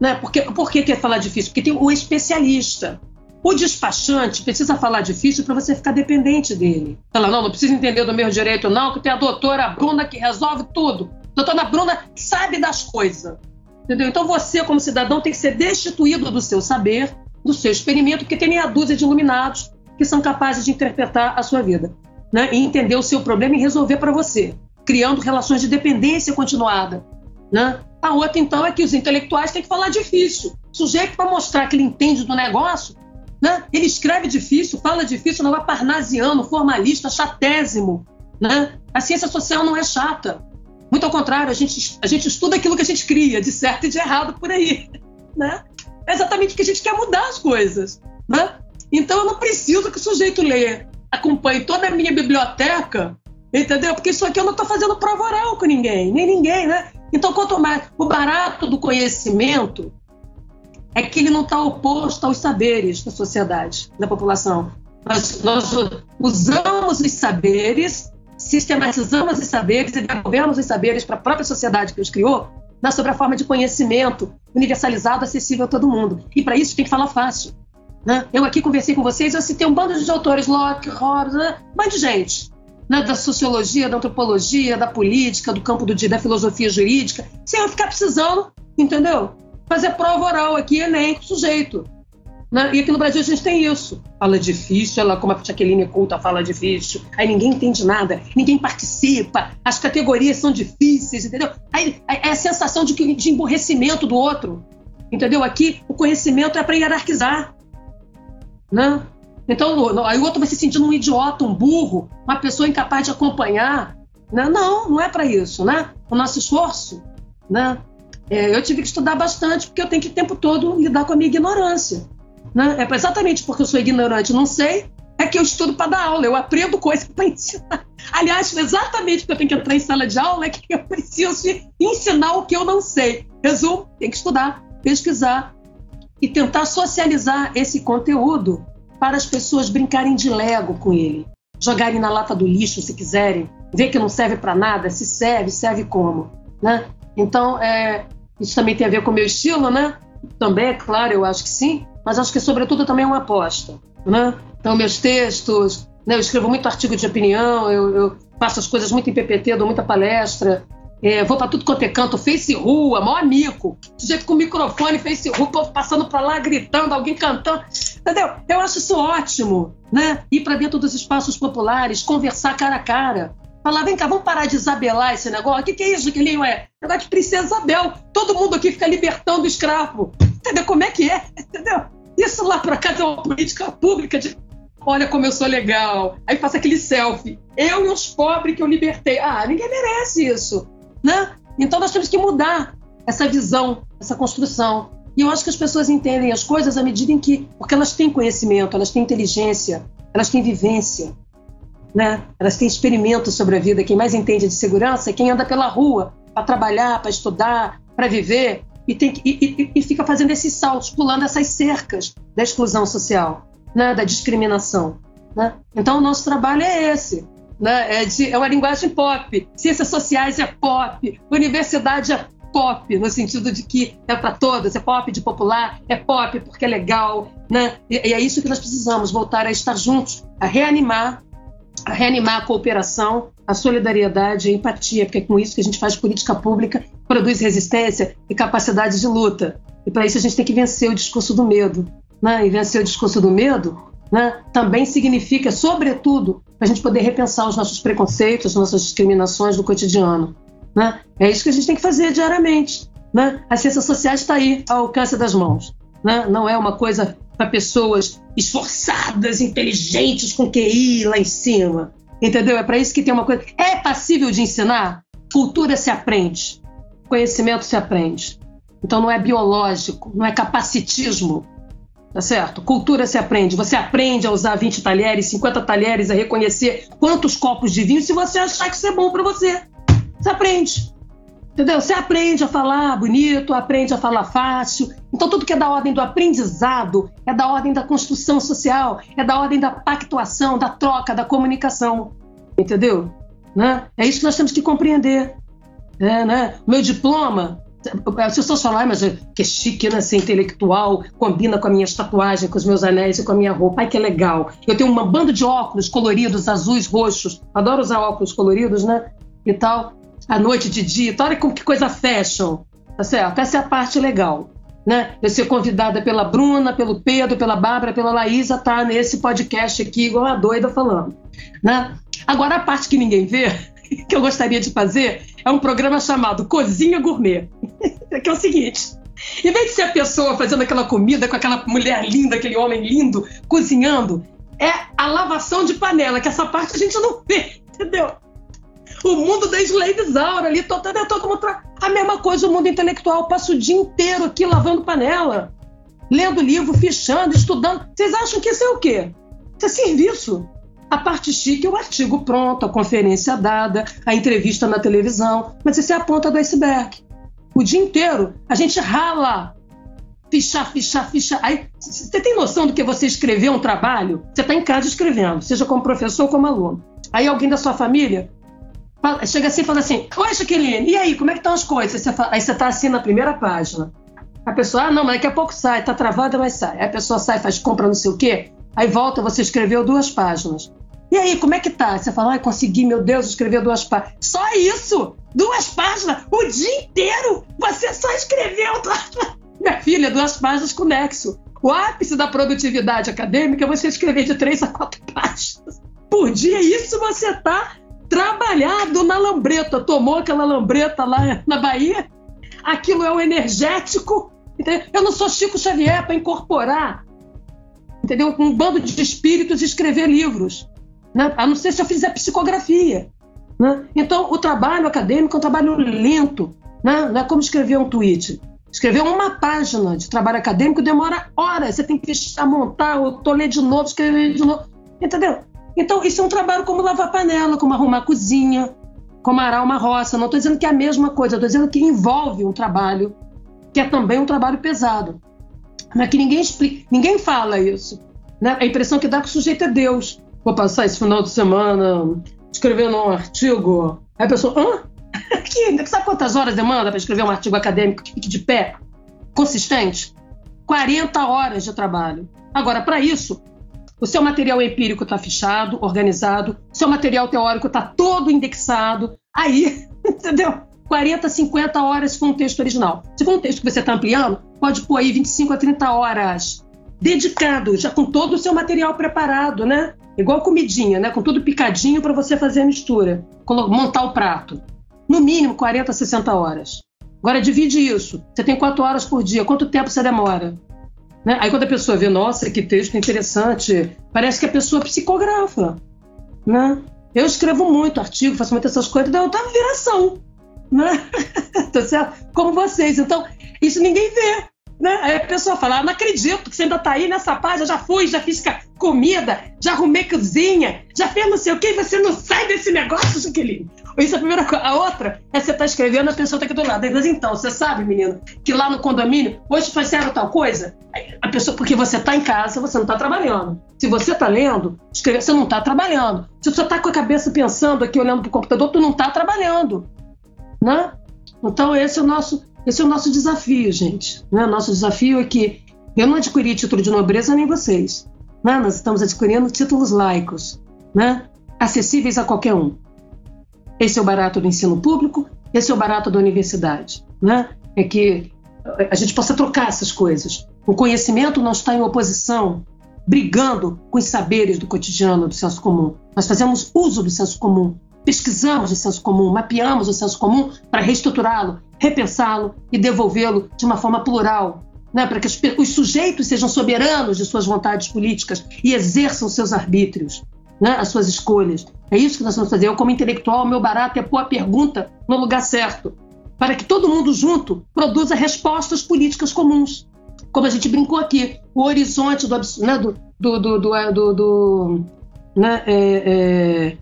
[0.00, 0.16] Né?
[0.16, 1.50] Por que, que é falar difícil?
[1.50, 3.00] Porque tem o especialista.
[3.42, 6.98] O despachante precisa falar difícil para você ficar dependente dele.
[7.12, 10.16] Fala, não, não precisa entender do meu direito, não, que tem a doutora Bruna que
[10.16, 11.10] resolve tudo.
[11.34, 13.36] Doutora Bruna sabe das coisas.
[13.84, 14.08] Entendeu?
[14.08, 17.14] Então você, como cidadão, tem que ser destituído do seu saber,
[17.44, 21.42] do seu experimento, porque tem meia dúzia de iluminados que são capazes de interpretar a
[21.42, 21.94] sua vida
[22.32, 22.48] né?
[22.52, 24.54] e entender o seu problema e resolver para você,
[24.86, 27.04] criando relações de dependência continuada.
[27.52, 27.80] Né?
[28.00, 30.52] A outra, então, é que os intelectuais têm que falar difícil.
[30.72, 32.96] O sujeito, para mostrar que ele entende do negócio,
[33.42, 33.64] né?
[33.72, 38.06] Ele escreve difícil, fala difícil, não é parnasiano, formalista, chatésimo.
[38.40, 38.78] Né?
[38.94, 40.44] A ciência social não é chata.
[40.92, 43.86] Muito ao contrário, a gente, a gente estuda aquilo que a gente cria, de certo
[43.86, 44.90] e de errado por aí.
[45.34, 45.64] Né?
[46.06, 48.02] É exatamente porque a gente quer mudar as coisas.
[48.28, 48.54] Né?
[48.92, 53.16] Então eu não preciso que o sujeito leia, acompanhe toda a minha biblioteca,
[53.50, 53.94] entendeu?
[53.94, 56.92] Porque isso aqui eu não estou fazendo prova oral com ninguém, nem ninguém, né?
[57.10, 59.90] Então, quanto mais o barato do conhecimento
[60.94, 64.72] é que ele não está oposto aos saberes da sociedade, da população.
[65.02, 65.74] Nós, nós
[66.20, 68.11] usamos os saberes,
[68.42, 72.48] sistematizamos os saberes e devolvemos os saberes para a própria sociedade que os criou
[72.80, 76.24] na sobre a forma de conhecimento universalizado, acessível a todo mundo.
[76.34, 77.52] E para isso tem que falar fácil.
[78.04, 78.26] Né?
[78.32, 81.58] Eu aqui conversei com vocês, eu citei um bando de autores, Locke, Hobbes, né?
[81.72, 82.50] um bando de gente.
[82.88, 83.02] Né?
[83.02, 87.86] Da sociologia, da antropologia, da política, do campo do, da filosofia jurídica, sem eu ficar
[87.86, 89.36] precisando, entendeu?
[89.72, 91.84] fazer prova oral aqui, Enem, com sujeito.
[92.52, 92.70] Né?
[92.74, 94.02] E aqui no Brasil a gente tem isso.
[94.18, 99.52] Fala difícil, ela, como a Jaqueline culta fala difícil, aí ninguém entende nada, ninguém participa,
[99.64, 101.50] as categorias são difíceis, entendeu?
[101.72, 104.62] Aí é a sensação de, de emborrecimento do outro,
[105.10, 105.42] entendeu?
[105.42, 107.56] Aqui o conhecimento é para hierarquizar.
[108.70, 109.02] Né?
[109.48, 113.12] Então, aí o outro vai se sentindo um idiota, um burro, uma pessoa incapaz de
[113.12, 113.96] acompanhar.
[114.30, 114.46] Né?
[114.50, 115.90] Não, não é para isso, né?
[116.10, 117.02] O nosso esforço,
[117.48, 117.78] né?
[118.30, 121.12] É, eu tive que estudar bastante porque eu tenho que o tempo todo lidar com
[121.12, 122.08] a minha ignorância.
[122.54, 122.76] Né?
[122.78, 124.86] É exatamente porque eu sou ignorante, não sei,
[125.18, 127.86] é que eu estudo para dar aula, eu aprendo coisas para ensinar.
[128.12, 131.48] Aliás, exatamente porque eu tenho que entrar em sala de aula é que eu preciso
[131.80, 133.26] ensinar o que eu não sei.
[133.42, 135.54] Resumo, tem que estudar, pesquisar
[136.20, 138.64] e tentar socializar esse conteúdo
[138.98, 141.26] para as pessoas brincarem de lego com ele,
[141.60, 145.50] jogarem na lata do lixo se quiserem, ver que não serve para nada, se serve,
[145.50, 146.30] serve como,
[146.62, 146.84] né?
[147.16, 148.06] Então, é,
[148.40, 149.96] isso também tem a ver com o meu estilo, né?
[150.38, 153.78] Também, é claro, eu acho que sim, mas acho que, sobretudo, também é uma aposta,
[154.04, 154.34] né?
[154.58, 158.90] Então, meus textos, né, eu escrevo muito artigo de opinião, eu, eu faço as coisas
[158.92, 160.64] muito em PPT, dou muita palestra,
[161.02, 163.76] é, vou para tudo quanto é canto, face rua, maior amigo.
[163.98, 167.64] Sujeito com microfone, face rua, o povo passando para lá, gritando, alguém cantando.
[167.98, 168.30] Entendeu?
[168.48, 170.22] Eu acho isso ótimo, né?
[170.30, 173.34] Ir para dentro dos espaços populares, conversar cara a cara.
[173.62, 175.60] Falar, vem cá, vamos parar de isabelar esse negócio.
[175.62, 176.48] O que, que é isso, Guilherme?
[176.48, 177.92] É negócio de princesa Isabel.
[178.12, 180.12] Todo mundo aqui fica libertando o escravo.
[180.20, 180.64] Entendeu?
[180.64, 181.22] Como é que é?
[181.38, 181.84] Entendeu?
[182.18, 184.36] Isso lá por acaso é uma política pública de
[184.84, 186.16] olha como eu sou legal.
[186.26, 187.38] Aí faça aquele selfie.
[187.56, 189.20] Eu e os pobres que eu libertei.
[189.20, 190.66] Ah, ninguém merece isso.
[191.02, 191.36] Né?
[191.56, 192.74] Então nós temos que mudar
[193.06, 194.90] essa visão, essa construção.
[195.16, 197.48] E eu acho que as pessoas entendem as coisas à medida em que.
[197.58, 201.16] Porque elas têm conhecimento, elas têm inteligência, elas têm vivência
[201.94, 202.22] né?
[202.38, 203.84] Elas têm experimentos sobre a vida.
[203.84, 208.08] Quem mais entende de segurança é quem anda pela rua para trabalhar, para estudar, para
[208.08, 212.84] viver e, tem, e, e, e, fica fazendo esses saltos, pulando essas cercas da exclusão
[212.84, 213.94] social, né?
[213.94, 214.98] da discriminação.
[215.36, 215.54] Né?
[215.74, 217.26] Então, o nosso trabalho é esse.
[217.60, 218.02] Né?
[218.02, 219.48] É, de, é uma linguagem pop.
[219.56, 221.20] Ciências sociais é pop.
[221.30, 225.96] Universidade é pop, no sentido de que é para todas, é pop de popular, é
[225.96, 227.30] pop porque é legal.
[227.48, 227.76] Né?
[227.88, 231.22] E, e é isso que nós precisamos, voltar a estar juntos, a reanimar
[231.84, 235.78] a reanimar a cooperação, a solidariedade, a empatia, porque é com isso que a gente
[235.78, 239.60] faz política pública, produz resistência e capacidade de luta.
[239.86, 241.86] E para isso a gente tem que vencer o discurso do medo.
[242.20, 242.46] Né?
[242.46, 247.56] E vencer o discurso do medo né, também significa, sobretudo, a gente poder repensar os
[247.56, 250.36] nossos preconceitos, as nossas discriminações do cotidiano.
[250.74, 251.00] Né?
[251.18, 252.88] É isso que a gente tem que fazer diariamente.
[253.12, 253.42] Né?
[253.50, 255.74] A ciência social está aí, ao alcance das mãos.
[256.04, 256.26] Né?
[256.28, 261.92] Não é uma coisa para pessoas esforçadas, inteligentes, com QI lá em cima.
[262.20, 262.56] Entendeu?
[262.56, 263.44] É para isso que tem uma coisa.
[263.58, 265.02] É passível de ensinar?
[265.32, 266.62] Cultura se aprende,
[267.08, 268.38] conhecimento se aprende.
[268.84, 271.46] Então não é biológico, não é capacitismo.
[272.12, 272.60] Tá certo?
[272.60, 273.56] Cultura se aprende.
[273.56, 278.12] Você aprende a usar 20 talheres, 50 talheres, a reconhecer quantos copos de vinho se
[278.12, 279.62] você achar que isso é bom para você.
[280.20, 280.92] Você aprende.
[281.52, 281.80] Entendeu?
[281.80, 284.90] Você aprende a falar bonito, aprende a falar fácil.
[285.12, 289.22] Então, tudo que é da ordem do aprendizado é da ordem da construção social, é
[289.22, 292.12] da ordem da pactuação, da troca, da comunicação.
[292.56, 293.12] Entendeu?
[293.54, 293.84] Né?
[293.98, 295.34] É isso que nós temos que compreender.
[296.00, 296.54] É, né?
[296.66, 297.62] Meu diploma
[298.18, 299.02] As pessoas falam, ah, mas
[299.34, 300.00] que chique, né?
[300.00, 303.52] Ser intelectual, combina com a minha tatuagem, com os meus anéis e com a minha
[303.52, 303.82] roupa.
[303.82, 304.50] Ai, que legal.
[304.66, 307.42] Eu tenho uma banda de óculos coloridos, azuis, roxos.
[307.52, 309.12] Adoro usar óculos coloridos, né?
[309.44, 309.92] E tal.
[310.28, 311.14] À noite, de dia.
[311.18, 312.58] Olha como que coisa fashion.
[312.96, 313.38] Tá certo?
[313.38, 314.50] Essa é a parte legal.
[314.86, 315.16] Né?
[315.22, 320.06] Eu ser convidada pela Bruna, pelo Pedro, pela Bárbara, pela Laísa, tá nesse podcast aqui,
[320.06, 321.16] igual a doida falando.
[321.62, 321.96] Né?
[322.26, 323.52] Agora, a parte que ninguém vê,
[324.08, 327.48] que eu gostaria de fazer, é um programa chamado Cozinha Gourmet.
[328.22, 328.96] que é o seguinte:
[329.44, 332.86] em vez de ser a pessoa fazendo aquela comida com aquela mulher linda, aquele homem
[332.86, 334.24] lindo, cozinhando,
[334.58, 338.12] é a lavação de panela, que essa parte a gente não vê, entendeu?
[339.04, 341.62] O mundo da Slave Zaura ali, tô, tô, tô, como tra...
[341.80, 343.26] a mesma coisa o mundo intelectual.
[343.26, 345.52] Passo o dia inteiro aqui lavando panela,
[346.10, 347.88] lendo livro, fichando, estudando.
[347.94, 349.12] Vocês acham que isso é o quê?
[349.58, 350.48] Isso é serviço.
[350.88, 355.56] A parte chique é o artigo pronto, a conferência dada, a entrevista na televisão.
[355.64, 356.98] Mas isso é a ponta do iceberg.
[357.54, 359.56] O dia inteiro a gente rala.
[360.30, 361.40] Fichar, fichar, fichar.
[361.42, 364.22] Aí, você tem noção do que você escrever um trabalho?
[364.32, 366.82] Você está em casa escrevendo, seja como professor ou como aluno.
[367.12, 368.30] Aí alguém da sua família
[369.26, 371.94] chega assim e fala assim: Oi, Jaqueline, e aí, como é que estão as coisas?
[371.94, 373.92] Aí você, fala, aí você tá assim na primeira página.
[374.44, 376.78] A pessoa, ah, não, mas daqui a pouco sai, tá travada, mas sai.
[376.78, 378.52] Aí a pessoa sai, faz compra, não sei o quê.
[378.74, 380.72] Aí volta, você escreveu duas páginas.
[381.10, 381.98] E aí, como é que tá?
[381.98, 384.14] Você fala, ai, consegui, meu Deus, escrever duas páginas.
[384.20, 385.14] Só isso!
[385.34, 386.24] Duas páginas!
[386.30, 387.44] O dia inteiro!
[387.58, 389.10] Você só escreveu duas
[389.60, 391.38] Minha filha, duas páginas com nexo.
[391.62, 395.80] O ápice da produtividade acadêmica é você escrever de três a quatro páginas
[396.10, 396.60] por dia.
[396.60, 397.76] Isso você tá
[398.12, 399.80] trabalhado na lambreta.
[399.80, 402.06] Tomou aquela lambreta lá na Bahia.
[402.62, 404.30] Aquilo é o energético.
[404.58, 404.86] Entendeu?
[404.92, 407.04] Eu não sou Chico Xavier para incorporar
[408.04, 408.34] entendeu?
[408.38, 410.68] um bando de espíritos e escrever livros
[411.14, 411.32] né?
[411.36, 413.08] a não ser se eu fizer psicografia.
[413.58, 413.86] Né?
[413.94, 416.54] Então, o trabalho acadêmico é um trabalho lento,
[416.84, 417.06] né?
[417.06, 418.40] não é como escrever um tweet.
[418.70, 423.48] Escrever uma página de trabalho acadêmico demora horas, você tem que fechar, montar, ou ler
[423.48, 424.64] de novo, escrever de novo,
[425.00, 425.40] entendeu?
[425.76, 428.74] Então, isso é um trabalho como lavar panela, como arrumar a cozinha,
[429.22, 430.18] como arar uma roça.
[430.18, 433.14] Não estou dizendo que é a mesma coisa, estou dizendo que envolve um trabalho
[433.72, 435.20] que é também um trabalho pesado.
[435.94, 438.00] Mas que ninguém explica, ninguém fala isso.
[438.40, 438.56] Né?
[438.60, 442.20] A impressão que dá que o sujeito é Deus vou passar esse final de semana
[442.52, 444.02] escrevendo um artigo.
[444.18, 444.82] Aí a pessoa, hã?
[445.44, 448.76] que, sabe quantas horas demanda para escrever um artigo acadêmico que fique de pé,
[449.34, 450.14] consistente?
[450.66, 452.28] 40 horas de trabalho.
[452.52, 453.42] Agora, para isso,
[454.02, 459.16] o seu material empírico está fichado, organizado, o seu material teórico está todo indexado.
[459.32, 460.60] Aí, entendeu?
[460.88, 463.04] 40, 50 horas com um texto original.
[463.16, 466.66] Se for um texto que você está ampliando, pode pôr aí 25 a 30 horas
[467.00, 469.94] dedicado, já com todo o seu material preparado, né?
[470.18, 471.10] Igual comidinha, né?
[471.10, 474.60] Com tudo picadinho para você fazer a mistura, montar o prato.
[475.08, 476.80] No mínimo 40, 60 horas.
[477.22, 478.20] Agora divide isso.
[478.34, 479.44] Você tem quatro horas por dia.
[479.44, 480.58] Quanto tempo você demora?
[481.24, 481.38] Né?
[481.40, 485.76] Aí quando a pessoa vê, nossa, que texto interessante, parece que a pessoa psicografa.
[486.46, 486.78] Né?
[487.14, 490.22] Eu escrevo muito artigo, faço muitas essas coisas, então eu tava viração.
[490.70, 491.06] Né?
[491.72, 492.26] tá certo?
[492.34, 492.98] Como vocês.
[492.98, 493.24] Então,
[493.60, 494.44] isso ninguém vê.
[494.80, 494.98] Né?
[495.02, 497.78] Aí a pessoa fala: ah, não acredito que você ainda está aí nessa página, já
[497.78, 498.42] fui, já fiz
[498.78, 503.20] comida, já arrumei cozinha, já fiz não sei o que, você não sai desse negócio,
[503.20, 503.70] Jaqueline.
[503.98, 504.64] Isso é a primeira coisa.
[504.64, 506.84] A outra é você tá escrevendo, a pessoa tá aqui do lado.
[506.84, 510.74] Aí, então, você sabe, menino, que lá no condomínio, hoje fizeram tal coisa?
[511.20, 513.60] A pessoa, porque você tá em casa, você não tá trabalhando.
[513.78, 516.26] Se você tá lendo, escreve, você não tá trabalhando.
[516.40, 519.88] Se você tá com a cabeça pensando aqui, olhando pro computador, tu não tá trabalhando.
[520.62, 520.92] Né?
[521.42, 524.24] Então, esse é o nosso esse é o nosso desafio, gente.
[524.30, 524.46] Né?
[524.46, 525.62] Nosso desafio é que
[525.96, 528.08] eu não adquiri título de nobreza nem vocês.
[528.42, 528.58] Né?
[528.58, 530.60] Nós estamos adquirindo títulos laicos,
[530.94, 531.26] né?
[531.58, 532.76] acessíveis a qualquer um.
[533.82, 537.04] Esse é o barato do ensino público, esse é o barato da universidade.
[537.20, 537.48] Né?
[537.74, 538.30] É que
[538.88, 540.46] a gente possa trocar essas coisas.
[540.64, 542.64] O conhecimento não está em oposição,
[543.08, 545.96] brigando com os saberes do cotidiano, do senso comum.
[546.14, 547.74] Nós fazemos uso do senso comum,
[548.04, 553.76] pesquisamos o senso comum, mapeamos o senso comum para reestruturá-lo, repensá-lo e devolvê-lo de uma
[553.76, 554.62] forma plural,
[554.94, 559.52] né, para que os, os, sujeitos sejam soberanos de suas vontades políticas e exerçam seus
[559.52, 560.22] arbítrios,
[560.62, 561.66] né, as suas escolhas.
[561.90, 562.68] É isso que nós vamos fazer.
[562.68, 565.92] Eu, como intelectual, meu barato é pôr a pergunta no lugar certo,
[566.38, 569.88] para que todo mundo junto produza respostas políticas comuns.
[570.30, 574.84] Como a gente brincou aqui, o horizonte do, né, do, do, do, do, do, do
[575.34, 576.76] né, é, é, é,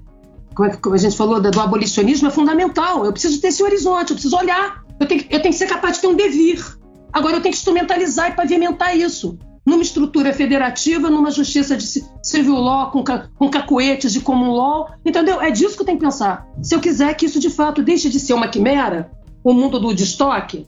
[0.83, 3.07] como a gente falou, do abolicionismo é fundamental.
[3.07, 5.97] Eu preciso ter esse horizonte, eu preciso olhar eu tenho, eu tenho que ser capaz
[5.97, 6.63] de ter um devir.
[7.11, 11.85] Agora, eu tenho que instrumentalizar e pavimentar isso numa estrutura federativa, numa justiça de
[12.23, 13.05] civil law, com,
[13.39, 15.41] com cacoetes de common law, entendeu?
[15.41, 16.47] É disso que tenho que pensar.
[16.63, 19.11] Se eu quiser que isso de fato deixe de ser uma quimera,
[19.45, 20.67] o mundo do destoque,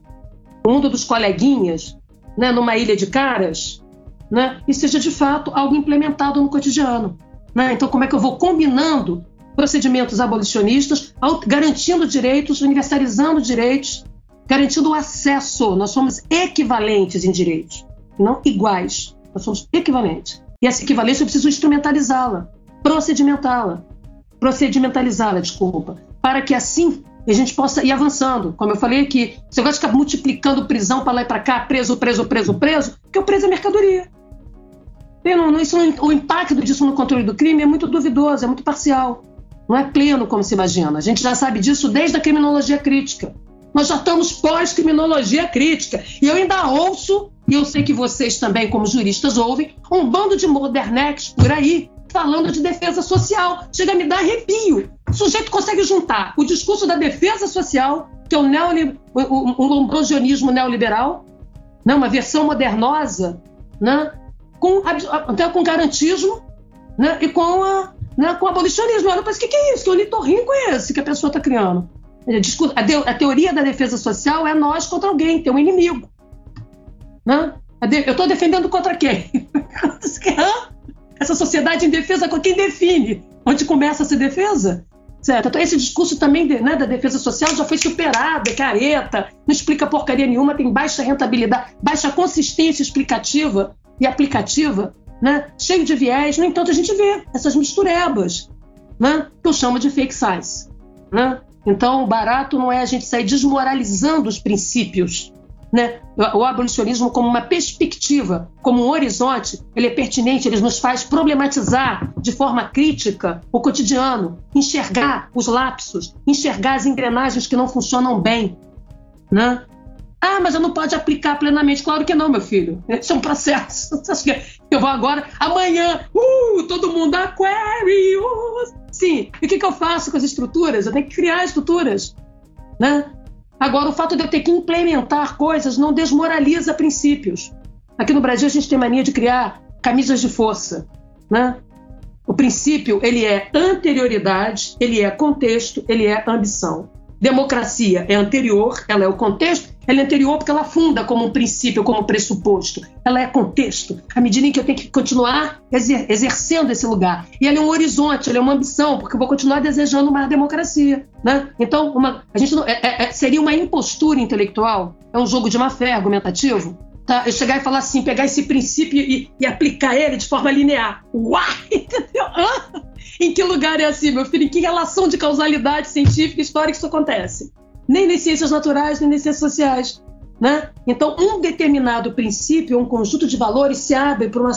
[0.67, 1.97] o mundo dos coleguinhas,
[2.37, 3.83] né, numa ilha de caras,
[4.31, 7.19] né, e seja de fato algo implementado no cotidiano.
[7.55, 7.73] Né?
[7.73, 9.25] Então, como é que eu vou combinando
[9.55, 11.15] procedimentos abolicionistas,
[11.47, 14.05] garantindo direitos, universalizando direitos,
[14.47, 15.77] garantindo o acesso?
[15.77, 17.85] Nós somos equivalentes em direitos,
[18.19, 19.17] não iguais.
[19.35, 20.43] Nós somos equivalentes.
[20.61, 22.49] E essa equivalência eu preciso instrumentalizá-la,
[22.83, 23.83] procedimentá-la,
[24.39, 28.53] procedimentalizá-la, desculpa, para que assim a gente possa ir avançando.
[28.57, 31.97] Como eu falei aqui, você vai ficar multiplicando prisão para lá e para cá, preso,
[31.97, 34.09] preso, preso, preso, porque o preso é mercadoria.
[35.25, 39.23] Não, isso, o impacto disso no controle do crime é muito duvidoso, é muito parcial.
[39.69, 40.99] Não é pleno como se imagina.
[40.99, 43.33] A gente já sabe disso desde a criminologia crítica.
[43.73, 46.05] Nós já estamos pós-criminologia crítica.
[46.21, 50.39] E eu ainda ouço, e eu sei que vocês também, como juristas, ouvem, um bando
[50.39, 53.65] de modernex por aí falando de defesa social.
[53.71, 54.91] Chega a me dar arrepio.
[55.07, 60.51] O sujeito consegue juntar o discurso da defesa social, que é o, neoli, o, o
[60.51, 61.27] neoliberal,
[61.85, 63.43] né, uma versão modernosa,
[63.79, 64.11] né,
[64.59, 66.41] com, até com garantismo
[66.97, 69.11] né, e com, a, né, com abolicionismo.
[69.11, 69.85] Olha, mas o que, que é isso?
[69.85, 71.87] Que ornitorrinco é esse que a pessoa está criando?
[73.05, 76.09] A, teoria da defesa social é nós contra alguém, tem um inimigo.
[77.25, 77.55] Né?
[78.07, 79.31] Eu estou defendendo contra quem?
[81.19, 84.85] essa sociedade em defesa com quem define onde começa essa defesa.
[85.21, 85.49] Certo?
[85.49, 89.87] Então, esse discurso também né, da defesa social já foi superado, é careta, não explica
[89.87, 94.93] porcaria nenhuma, tem baixa rentabilidade, baixa consistência explicativa e aplicativa,
[95.23, 96.39] né, cheio de viés.
[96.39, 98.51] No entanto, a gente vê essas misturebas,
[98.99, 100.69] né, que eu chamo de fake science.
[101.13, 101.41] Né?
[101.65, 105.32] Então, barato não é a gente sair desmoralizando os princípios
[105.73, 106.01] né,
[106.35, 112.13] o abolicionismo como uma perspectiva, como um horizonte, ele é pertinente, ele nos faz problematizar
[112.21, 118.59] de forma crítica o cotidiano, enxergar os lapsos, enxergar as engrenagens que não funcionam bem.
[119.31, 119.65] Né?
[120.21, 121.83] Ah, mas eu não pode aplicar plenamente.
[121.83, 122.85] Claro que não, meu filho.
[122.89, 124.01] Isso é um processo.
[124.71, 128.73] Eu vou agora, amanhã, uh, todo mundo Aquarius.
[128.91, 129.31] Sim.
[129.43, 130.87] E o que, que eu faço com as estruturas?
[130.87, 132.15] Eu tenho que criar estruturas.
[132.81, 133.05] Né?
[133.63, 137.53] Agora, o fato de eu ter que implementar coisas não desmoraliza princípios.
[137.97, 140.89] Aqui no Brasil, a gente tem mania de criar camisas de força.
[141.31, 141.59] Né?
[142.27, 146.91] O princípio ele é anterioridade, ele é contexto, ele é ambição.
[147.23, 151.31] Democracia é anterior, ela é o contexto, ela é anterior porque ela funda como um
[151.31, 152.81] princípio, como um pressuposto.
[153.05, 157.29] Ela é contexto, à medida em que eu tenho que continuar exer exercendo esse lugar.
[157.41, 160.29] E ela é um horizonte, ela é uma ambição, porque eu vou continuar desejando mais
[160.29, 161.07] democracia.
[161.23, 161.49] Né?
[161.61, 165.49] Então, uma, a gente não, é, é, é seria uma impostura intelectual, é um jogo
[165.49, 167.25] de má fé argumentativo, Tá?
[167.27, 171.05] Eu chegar e falar assim, pegar esse princípio e, e aplicar ele de forma linear.
[171.13, 171.57] Uai!
[171.73, 172.25] Entendeu?
[173.23, 174.43] Em que lugar é assim, meu filho?
[174.43, 177.53] Em que relação de causalidade científica e histórica isso acontece?
[177.87, 180.03] Nem nas ciências naturais, nem nas ciências sociais.
[180.41, 180.71] Né?
[180.89, 184.51] Então, um determinado princípio, um conjunto de valores se abre para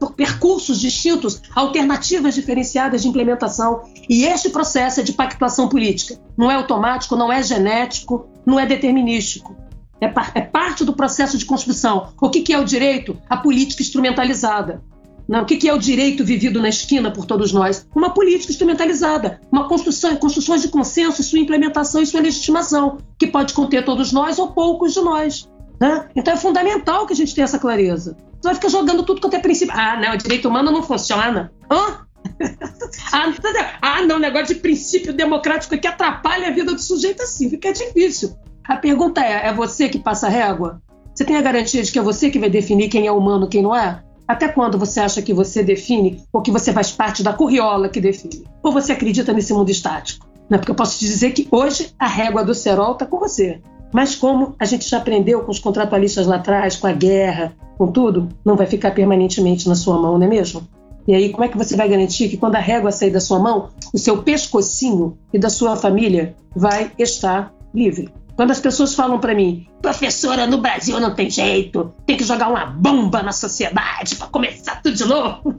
[0.00, 3.82] por percursos distintos, alternativas diferenciadas de implementação.
[4.10, 6.20] E este processo é de pactuação política.
[6.36, 9.56] Não é automático, não é genético, não é determinístico.
[10.00, 12.12] É, é parte do processo de construção.
[12.20, 13.16] O que é o direito?
[13.30, 14.82] A política instrumentalizada.
[15.28, 17.86] Não, o que, é o direito vivido na esquina por todos nós?
[17.94, 23.54] Uma política instrumentalizada, uma construção, construções de consenso, sua implementação e sua legitimação, que pode
[23.54, 25.48] conter todos nós ou poucos de nós.
[25.80, 26.08] Né?
[26.14, 28.16] Então é fundamental que a gente tenha essa clareza.
[28.34, 29.74] Você vai ficar jogando tudo quanto é princípio.
[29.74, 31.50] Ah, não, o direito humano não funciona.
[31.70, 32.04] Hã?
[33.12, 33.32] ah,
[33.80, 38.36] ah, não, negócio de princípio democrático que atrapalha a vida do sujeito assim, fica difícil.
[38.64, 40.82] A pergunta é: é você que passa a régua?
[41.14, 43.48] Você tem a garantia de que é você que vai definir quem é humano e
[43.48, 44.02] quem não é?
[44.26, 48.00] Até quando você acha que você define ou que você faz parte da curriola que
[48.00, 48.44] define?
[48.62, 50.26] Ou você acredita nesse mundo estático?
[50.48, 53.60] Não, porque eu posso te dizer que hoje a régua do cerol está com você.
[53.92, 57.86] Mas como a gente já aprendeu com os contratualistas lá atrás, com a guerra, com
[57.86, 60.66] tudo, não vai ficar permanentemente na sua mão, não é mesmo?
[61.06, 63.38] E aí, como é que você vai garantir que quando a régua sair da sua
[63.38, 68.08] mão, o seu pescocinho e da sua família vai estar livre?
[68.36, 72.48] Quando as pessoas falam para mim, professora, no Brasil não tem jeito, tem que jogar
[72.48, 75.54] uma bomba na sociedade para começar tudo de novo.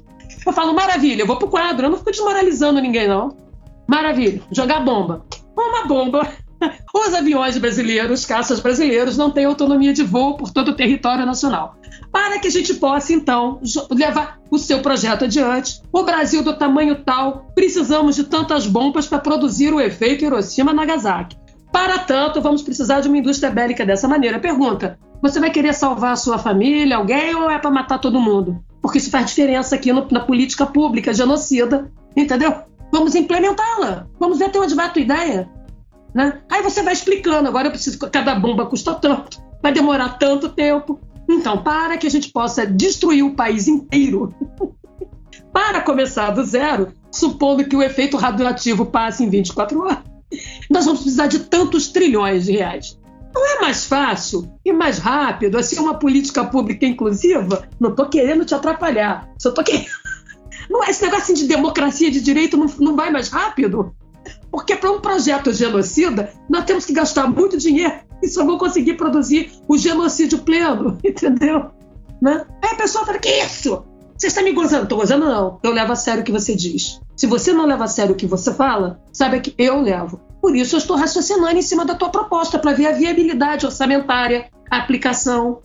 [0.45, 3.36] Eu falo, maravilha, eu vou pro quadro, eu não fico desmoralizando ninguém, não.
[3.88, 5.26] Maravilha, jogar bomba.
[5.57, 6.28] Uma bomba.
[6.93, 11.78] Os aviões brasileiros, caças brasileiros, não têm autonomia de voo por todo o território nacional.
[12.11, 13.59] Para que a gente possa, então,
[13.91, 19.19] levar o seu projeto adiante, o Brasil do tamanho tal, precisamos de tantas bombas para
[19.19, 21.44] produzir o efeito Hiroshima-Nagasaki.
[21.76, 24.39] Para tanto, vamos precisar de uma indústria bélica dessa maneira.
[24.39, 28.63] Pergunta: você vai querer salvar a sua família, alguém, ou é para matar todo mundo?
[28.82, 32.61] Porque isso faz diferença aqui no, na política pública genocida, entendeu?
[32.93, 34.07] Vamos implementá-la.
[34.17, 35.49] Vamos ver até onde vai a tua ideia.
[36.13, 36.39] Né?
[36.49, 37.49] Aí você vai explicando.
[37.49, 39.43] Agora eu preciso, cada bomba custa tanto.
[39.61, 40.97] vai demorar tanto tempo.
[41.30, 44.34] Então, para que a gente possa destruir o país inteiro,
[45.51, 50.14] para começar do zero, supondo que o efeito radioativo passe em 24 horas,
[50.69, 52.97] nós vamos precisar de tantos trilhões de reais.
[53.34, 57.67] Não é mais fácil e mais rápido, assim, uma política pública inclusiva?
[57.80, 59.86] Não estou querendo te atrapalhar, só estou querendo.
[60.69, 63.95] Não é esse negócio de democracia de direito não, não vai mais rápido?
[64.49, 68.95] Porque para um projeto genocida, nós temos que gastar muito dinheiro e só vou conseguir
[68.95, 71.69] produzir o genocídio pleno, entendeu?
[72.19, 72.45] Né?
[72.63, 73.86] Aí a pessoa fala: que isso?
[74.18, 74.84] Você está me gozando?
[74.84, 75.59] Estou gozando, não.
[75.61, 77.01] Eu levo a sério o que você diz.
[77.16, 80.22] Se você não leva a sério o que você fala, sabe que eu levo.
[80.41, 84.49] Por isso eu estou raciocinando em cima da tua proposta para ver a viabilidade orçamentária,
[84.72, 85.61] a aplicação.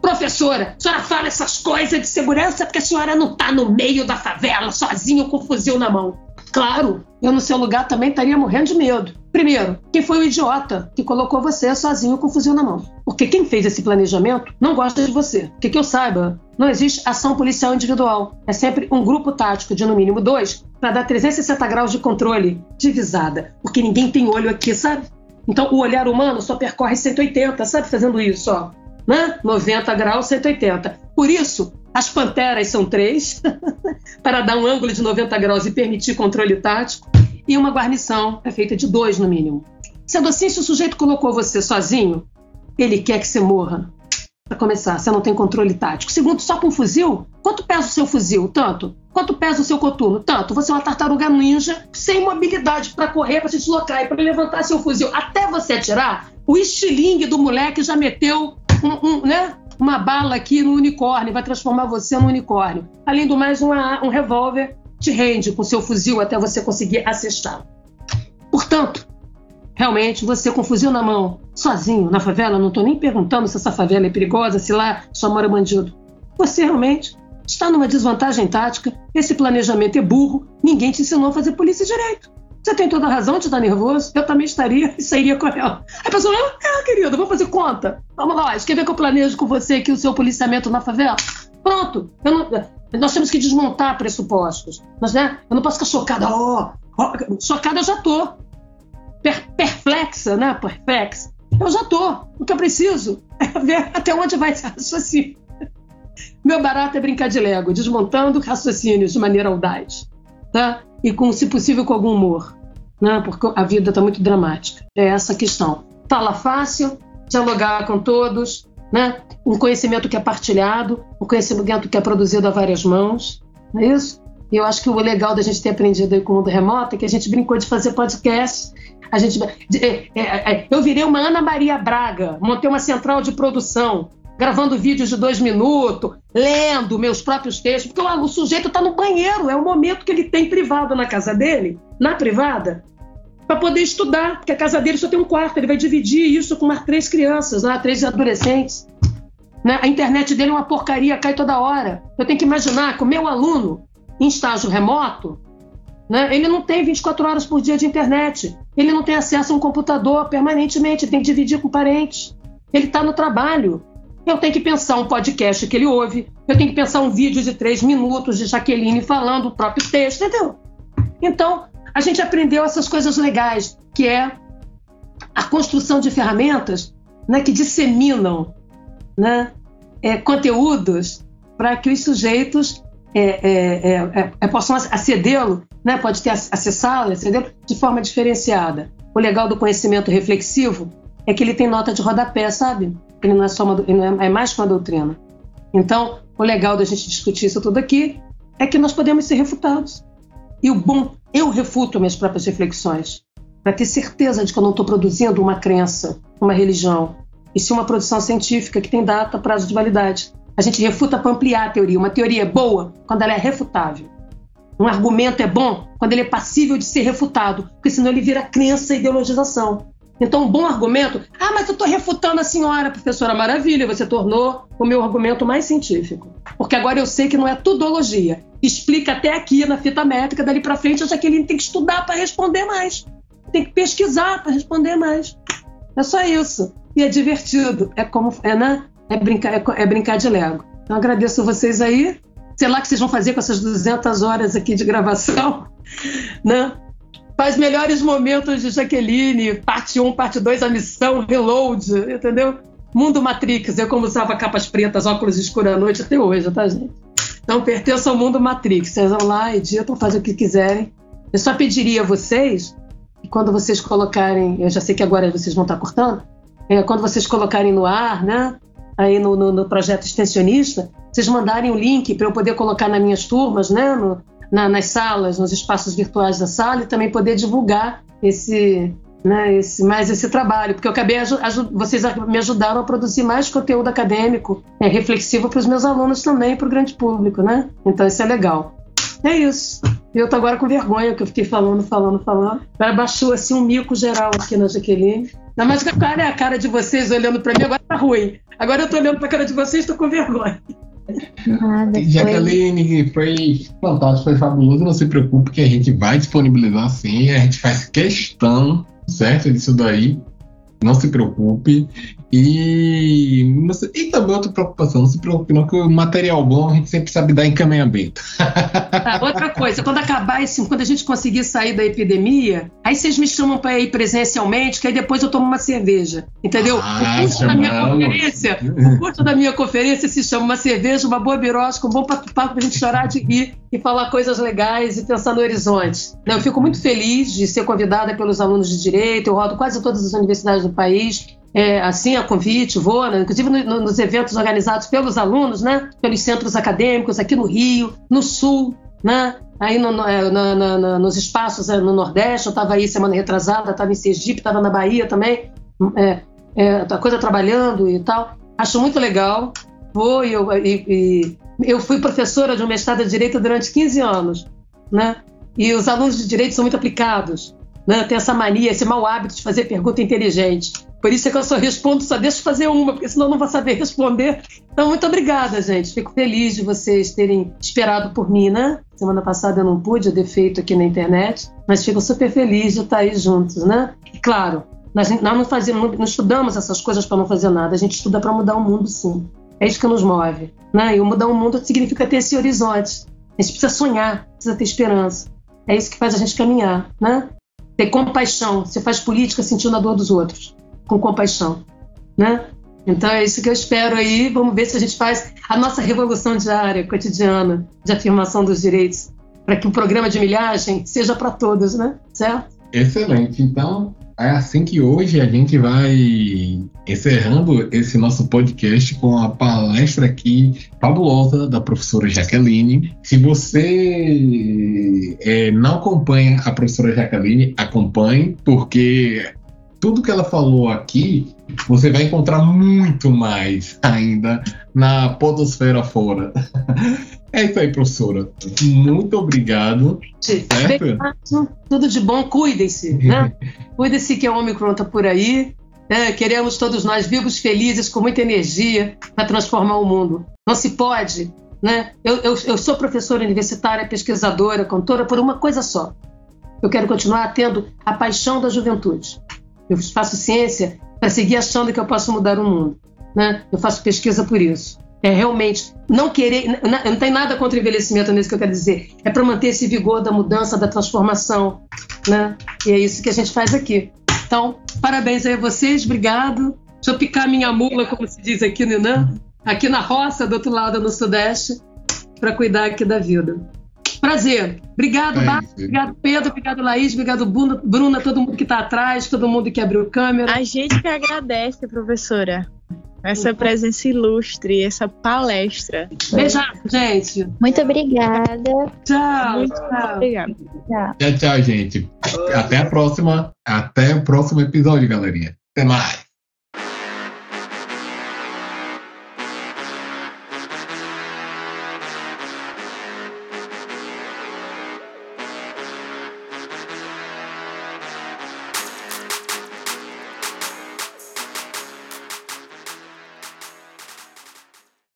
[0.00, 4.04] Professora, a senhora fala essas coisas de segurança porque a senhora não está no meio
[4.06, 6.18] da favela, sozinho com o fuzil na mão.
[6.52, 9.14] Claro, eu no seu lugar também estaria morrendo de medo.
[9.34, 12.84] Primeiro, quem foi o idiota que colocou você sozinho com o fuzil na mão?
[13.04, 15.50] Porque quem fez esse planejamento não gosta de você.
[15.60, 18.38] Que que eu saiba, não existe ação policial individual.
[18.46, 22.62] É sempre um grupo tático de no mínimo dois para dar 360 graus de controle
[22.78, 23.56] divisada.
[23.60, 25.08] Porque ninguém tem olho aqui, sabe?
[25.48, 27.88] Então o olhar humano só percorre 180, sabe?
[27.88, 28.70] Fazendo isso, ó.
[29.04, 29.40] Né?
[29.42, 30.96] 90 graus, 180.
[31.16, 33.42] Por isso, as panteras são três,
[34.22, 37.10] para dar um ângulo de 90 graus e permitir controle tático.
[37.46, 39.64] E uma guarnição é feita de dois, no mínimo.
[40.06, 42.26] Sendo assim, se o sujeito colocou você sozinho,
[42.76, 43.90] ele quer que você morra.
[44.46, 46.12] Para começar, você não tem controle tático.
[46.12, 47.26] Segundo, só com fuzil?
[47.42, 48.46] Quanto pesa o seu fuzil?
[48.48, 48.94] Tanto.
[49.10, 50.20] Quanto pesa o seu coturno?
[50.20, 50.52] Tanto.
[50.52, 54.62] Você é uma tartaruga ninja sem mobilidade para correr, para se deslocar e para levantar
[54.62, 55.08] seu fuzil.
[55.14, 60.62] Até você atirar, o estilingue do moleque já meteu um, um, né, uma bala aqui
[60.62, 62.86] no unicórnio, vai transformar você no unicórnio.
[63.06, 67.66] Além do mais, uma, um revólver te rende com seu fuzil até você conseguir assestar.
[68.50, 69.06] Portanto,
[69.74, 73.70] realmente, você com fuzil na mão, sozinho, na favela, não estou nem perguntando se essa
[73.70, 75.92] favela é perigosa, se lá só mora bandido.
[76.38, 81.52] Você realmente está numa desvantagem tática, esse planejamento é burro, ninguém te ensinou a fazer
[81.52, 82.32] polícia direito.
[82.62, 85.84] Você tem toda a razão de estar nervoso, eu também estaria e sairia com ela.
[86.02, 88.02] A pessoa, ah, querido, vamos fazer conta.
[88.16, 91.16] Vamos lá, ver que eu planejo com você aqui o seu policiamento na favela?
[91.62, 92.48] Pronto, não,
[92.98, 94.82] nós temos que desmontar pressupostos.
[95.00, 98.34] Nós, né, eu não posso ficar chocada, oh, oh, chocada eu já tô
[99.24, 100.54] per, perplexa, né?
[100.54, 101.32] Perplexa.
[101.58, 102.26] Eu já tô.
[102.38, 105.36] O que eu preciso é ver até onde vai esse raciocínio.
[106.44, 110.08] Meu barato é brincar de Lego, desmontando raciocínios de maneira audaz,
[110.52, 110.82] tá?
[111.02, 112.56] E com, se possível, com algum humor,
[113.00, 113.20] né?
[113.24, 114.84] Porque a vida está muito dramática.
[114.94, 115.84] É essa a questão.
[116.08, 119.16] Fala fácil, dialogar com todos, né?
[119.44, 123.42] Um conhecimento que é partilhado, um conhecimento que é produzido a várias mãos,
[123.74, 124.22] não é isso?
[124.52, 126.94] E eu acho que o legal da gente ter aprendido aí com o mundo remoto
[126.94, 128.72] é que a gente brincou de fazer podcast
[129.14, 133.30] a gente, é, é, é, eu virei uma Ana Maria Braga, montei uma central de
[133.30, 138.80] produção, gravando vídeos de dois minutos, lendo meus próprios textos, porque o, o sujeito está
[138.80, 142.84] no banheiro, é o momento que ele tem privado na casa dele, na privada,
[143.46, 146.56] para poder estudar, porque a casa dele só tem um quarto, ele vai dividir isso
[146.56, 148.86] com três crianças, lá, três adolescentes.
[149.64, 149.78] Né?
[149.82, 152.02] A internet dele é uma porcaria, cai toda hora.
[152.18, 153.84] Eu tenho que imaginar que o meu aluno,
[154.20, 155.38] em estágio remoto,
[156.08, 156.34] né?
[156.34, 158.56] Ele não tem 24 horas por dia de internet.
[158.76, 162.36] Ele não tem acesso a um computador permanentemente, tem que dividir com parentes.
[162.72, 163.82] Ele está no trabalho.
[164.26, 167.42] Eu tenho que pensar um podcast que ele ouve, eu tenho que pensar um vídeo
[167.42, 170.56] de três minutos de Jaqueline falando o próprio texto, entendeu?
[171.20, 171.64] Então,
[171.94, 174.32] a gente aprendeu essas coisas legais, que é
[175.34, 176.92] a construção de ferramentas
[177.28, 178.54] né, que disseminam
[179.16, 179.52] né,
[180.02, 181.24] é, conteúdos
[181.56, 182.82] para que os sujeitos
[183.14, 188.90] é, é, é, é possam acedê-lo né, pode ter acessá-lo, acedê-lo de forma diferenciada.
[189.14, 190.88] O legal do conhecimento reflexivo
[191.26, 192.96] é que ele tem nota de rodapé, sabe?
[193.22, 195.16] Ele não é só uma, não é, é mais que uma doutrina.
[195.72, 198.18] Então, o legal da gente discutir isso tudo aqui
[198.58, 200.02] é que nós podemos ser refutados.
[200.64, 203.22] E o bom, eu refuto minhas próprias reflexões
[203.62, 207.16] para ter certeza de que eu não estou produzindo uma crença, uma religião,
[207.54, 210.32] e sim uma produção científica que tem data, prazo de validade.
[210.56, 211.98] A gente refuta para ampliar a teoria.
[211.98, 214.08] Uma teoria é boa quando ela é refutável.
[214.80, 218.42] Um argumento é bom quando ele é passível de ser refutado, porque senão ele vira
[218.42, 219.92] crença e ideologização.
[220.20, 221.20] Então, um bom argumento.
[221.38, 223.86] Ah, mas eu estou refutando a senhora, professora Maravilha.
[223.86, 226.28] Você tornou o meu argumento mais científico.
[226.56, 228.44] Porque agora eu sei que não é tudologia.
[228.62, 232.14] Explica até aqui na fita métrica, dali para frente, a Jaqueline tem que estudar para
[232.14, 233.04] responder mais.
[233.52, 235.36] Tem que pesquisar para responder mais.
[235.96, 236.72] É só isso.
[236.96, 237.92] E é divertido.
[237.96, 238.32] É como.
[238.42, 238.84] É, né?
[239.08, 240.64] é, brincar, é, é brincar de Lego.
[240.84, 242.20] Então, agradeço vocês aí
[242.56, 245.66] sei lá o que vocês vão fazer com essas 200 horas aqui de gravação,
[246.44, 246.72] né?
[247.36, 252.58] Faz melhores momentos de Jaqueline, parte 1, parte 2, a missão, reload, entendeu?
[252.94, 253.76] Mundo Matrix.
[253.76, 256.92] Eu, como usava capas pretas, óculos escuros à noite, até hoje, tá, gente?
[257.42, 258.90] Então, pertenço ao Mundo Matrix.
[258.90, 260.92] Vocês vão lá, editam, fazem o que quiserem.
[261.32, 262.74] Eu só pediria a vocês,
[263.28, 266.22] quando vocês colocarem, eu já sei que agora vocês vão estar cortando,
[266.68, 268.56] é, quando vocês colocarem no ar, né?
[268.96, 273.02] Aí no, no, no projeto extensionista, vocês mandarem o link para eu poder colocar nas
[273.02, 273.96] minhas turmas, né?
[273.96, 279.54] No, na, nas salas, nos espaços virtuais da sala e também poder divulgar esse, né,
[279.56, 281.16] esse, mais esse trabalho, porque eu acabei
[281.72, 286.56] vocês me ajudaram a produzir mais conteúdo acadêmico é, reflexivo para os meus alunos também,
[286.56, 287.70] para o grande público, né?
[287.86, 288.74] Então isso é legal.
[289.24, 289.80] É isso.
[290.14, 292.60] Eu tô agora com vergonha que eu fiquei falando, falando, falando.
[292.78, 295.30] Agora baixou assim um mico geral aqui na Jaqueline.
[295.56, 298.38] Mais que a cara é a cara de vocês olhando para mim, agora tá ruim.
[298.58, 300.60] Agora eu tô olhando para a cara de vocês tô com vergonha.
[301.46, 304.84] Nada, Jaqueline, foi fantástico, foi fabuloso.
[304.84, 309.74] Não se preocupe que a gente vai disponibilizar sim, a gente faz questão, certo, disso
[309.74, 310.18] daí.
[310.82, 311.88] Não se preocupe.
[312.36, 313.42] E,
[313.94, 317.08] e também outra preocupação, não se preocupe não, que o material bom a gente sempre
[317.12, 318.20] sabe dar encaminhamento.
[318.40, 323.18] Ah, outra coisa, quando acabar esse, quando a gente conseguir sair da epidemia, aí vocês
[323.18, 326.80] me chamam para ir presencialmente, que aí depois eu tomo uma cerveja, entendeu?
[326.82, 331.06] Ah, o curso da minha conferência, o curso da minha conferência se chama uma cerveja,
[331.06, 334.38] uma boa birosca, um bom papo para a gente chorar de rir e falar coisas
[334.38, 336.12] legais e pensar no horizonte.
[336.26, 340.04] Eu fico muito feliz de ser convidada pelos alunos de direito, eu rodo quase todas
[340.04, 343.20] as universidades do país é, assim a convite, vou, né?
[343.20, 345.88] inclusive no, no, nos eventos organizados pelos alunos, né?
[346.02, 349.36] pelos centros acadêmicos aqui no Rio, no Sul, né?
[349.60, 353.94] aí no, é, nos espaços é, no Nordeste, eu estava aí semana retrasada, estava em
[353.94, 355.52] Sergipe, estava na Bahia também,
[355.94, 356.20] é,
[356.56, 358.36] é, a coisa trabalhando e tal.
[358.58, 359.52] Acho muito legal.
[359.92, 364.00] Vou e eu, e, e, eu fui professora de uma mestrado de Direito durante 15
[364.00, 364.46] anos,
[364.90, 365.16] né?
[365.56, 367.54] E os alunos de Direito são muito aplicados,
[367.86, 368.04] né?
[368.04, 370.72] Tem essa mania, esse mau hábito de fazer pergunta inteligente.
[371.00, 373.38] Por isso é que eu só respondo, só deixo fazer uma, porque senão eu não
[373.38, 374.40] vou saber responder.
[374.72, 375.92] Então, muito obrigada, gente.
[375.92, 378.80] Fico feliz de vocês terem esperado por mim, né?
[378.96, 382.72] Semana passada eu não pude, eu dei feito aqui na internet, mas fico super feliz
[382.72, 383.92] de estar aí juntos, né?
[384.14, 384.62] E claro,
[384.94, 388.32] nós não fazemos, não estudamos essas coisas para não fazer nada, a gente estuda para
[388.32, 389.28] mudar o mundo, sim.
[389.60, 390.96] É isso que nos move, né?
[390.96, 393.04] E mudar o mundo significa ter esse horizonte.
[393.38, 395.28] A gente precisa sonhar, precisa ter esperança.
[395.66, 397.28] É isso que faz a gente caminhar, né?
[397.76, 398.64] Ter compaixão.
[398.64, 400.54] Você faz política sentindo a dor dos outros
[400.86, 401.64] com compaixão,
[402.16, 402.46] né?
[402.86, 404.28] Então é isso que eu espero aí.
[404.28, 409.10] Vamos ver se a gente faz a nossa revolução diária, cotidiana, de afirmação dos direitos,
[409.46, 411.96] para que o programa de milhagem seja para todos, né?
[412.12, 412.54] Certo?
[412.72, 413.42] Excelente.
[413.42, 420.06] Então, é assim que hoje a gente vai encerrando esse nosso podcast com a palestra
[420.06, 422.94] aqui fabulosa da professora Jaqueline.
[423.02, 429.32] Se você é, não acompanha a professora Jaqueline, acompanhe, porque
[429.80, 431.34] tudo que ela falou aqui,
[431.68, 434.42] você vai encontrar muito mais ainda
[434.74, 436.32] na podosfera fora.
[437.34, 438.30] É isso aí, professora.
[438.62, 439.98] Muito obrigado.
[440.20, 440.96] Certo?
[441.68, 443.32] Tudo de bom, cuidem-se, né?
[443.76, 445.52] cuidem-se que a Omicron está por aí.
[445.88, 450.24] É, queremos todos nós vivos, felizes, com muita energia para transformar o mundo.
[450.46, 451.32] Não se pode,
[451.62, 451.92] né?
[452.02, 455.94] Eu, eu, eu sou professora universitária, pesquisadora, cantora, por uma coisa só.
[456.62, 459.20] Eu quero continuar tendo a paixão da juventude.
[459.68, 462.78] Eu faço ciência para seguir achando que eu posso mudar o mundo.
[463.14, 463.42] Né?
[463.52, 464.78] Eu faço pesquisa por isso.
[465.02, 466.60] É realmente não querer.
[466.62, 468.90] Não tem nada contra o envelhecimento nisso que eu quero dizer.
[469.04, 471.62] É para manter esse vigor da mudança, da transformação.
[472.08, 472.36] Né?
[472.66, 473.92] E é isso que a gente faz aqui.
[474.26, 476.58] Então, parabéns aí a vocês, obrigado.
[476.74, 479.08] Deixa eu picar minha mula, como se diz aqui, né?
[479.44, 481.60] aqui na roça, do outro lado, no Sudeste,
[482.18, 483.36] para cuidar aqui da vida.
[484.00, 484.60] Prazer.
[484.72, 486.30] Obrigado, é Obrigado, Pedro.
[486.30, 486.92] Obrigado, Laís.
[486.92, 490.34] Obrigado, Bruna, Bruna todo mundo que está atrás, todo mundo que abriu câmera.
[490.34, 492.46] A gente que agradece, professora.
[493.04, 495.90] Essa presença ilustre, essa palestra.
[496.12, 497.28] Beijo, gente.
[497.40, 498.72] Muito obrigada.
[498.84, 499.38] Tchau.
[499.38, 499.96] Muito tchau.
[499.96, 500.34] obrigada.
[500.98, 501.18] Tchau.
[501.18, 501.90] tchau, gente.
[502.34, 503.30] Até a próxima.
[503.46, 505.36] Até o próximo episódio, galerinha.
[505.54, 506.03] Até mais.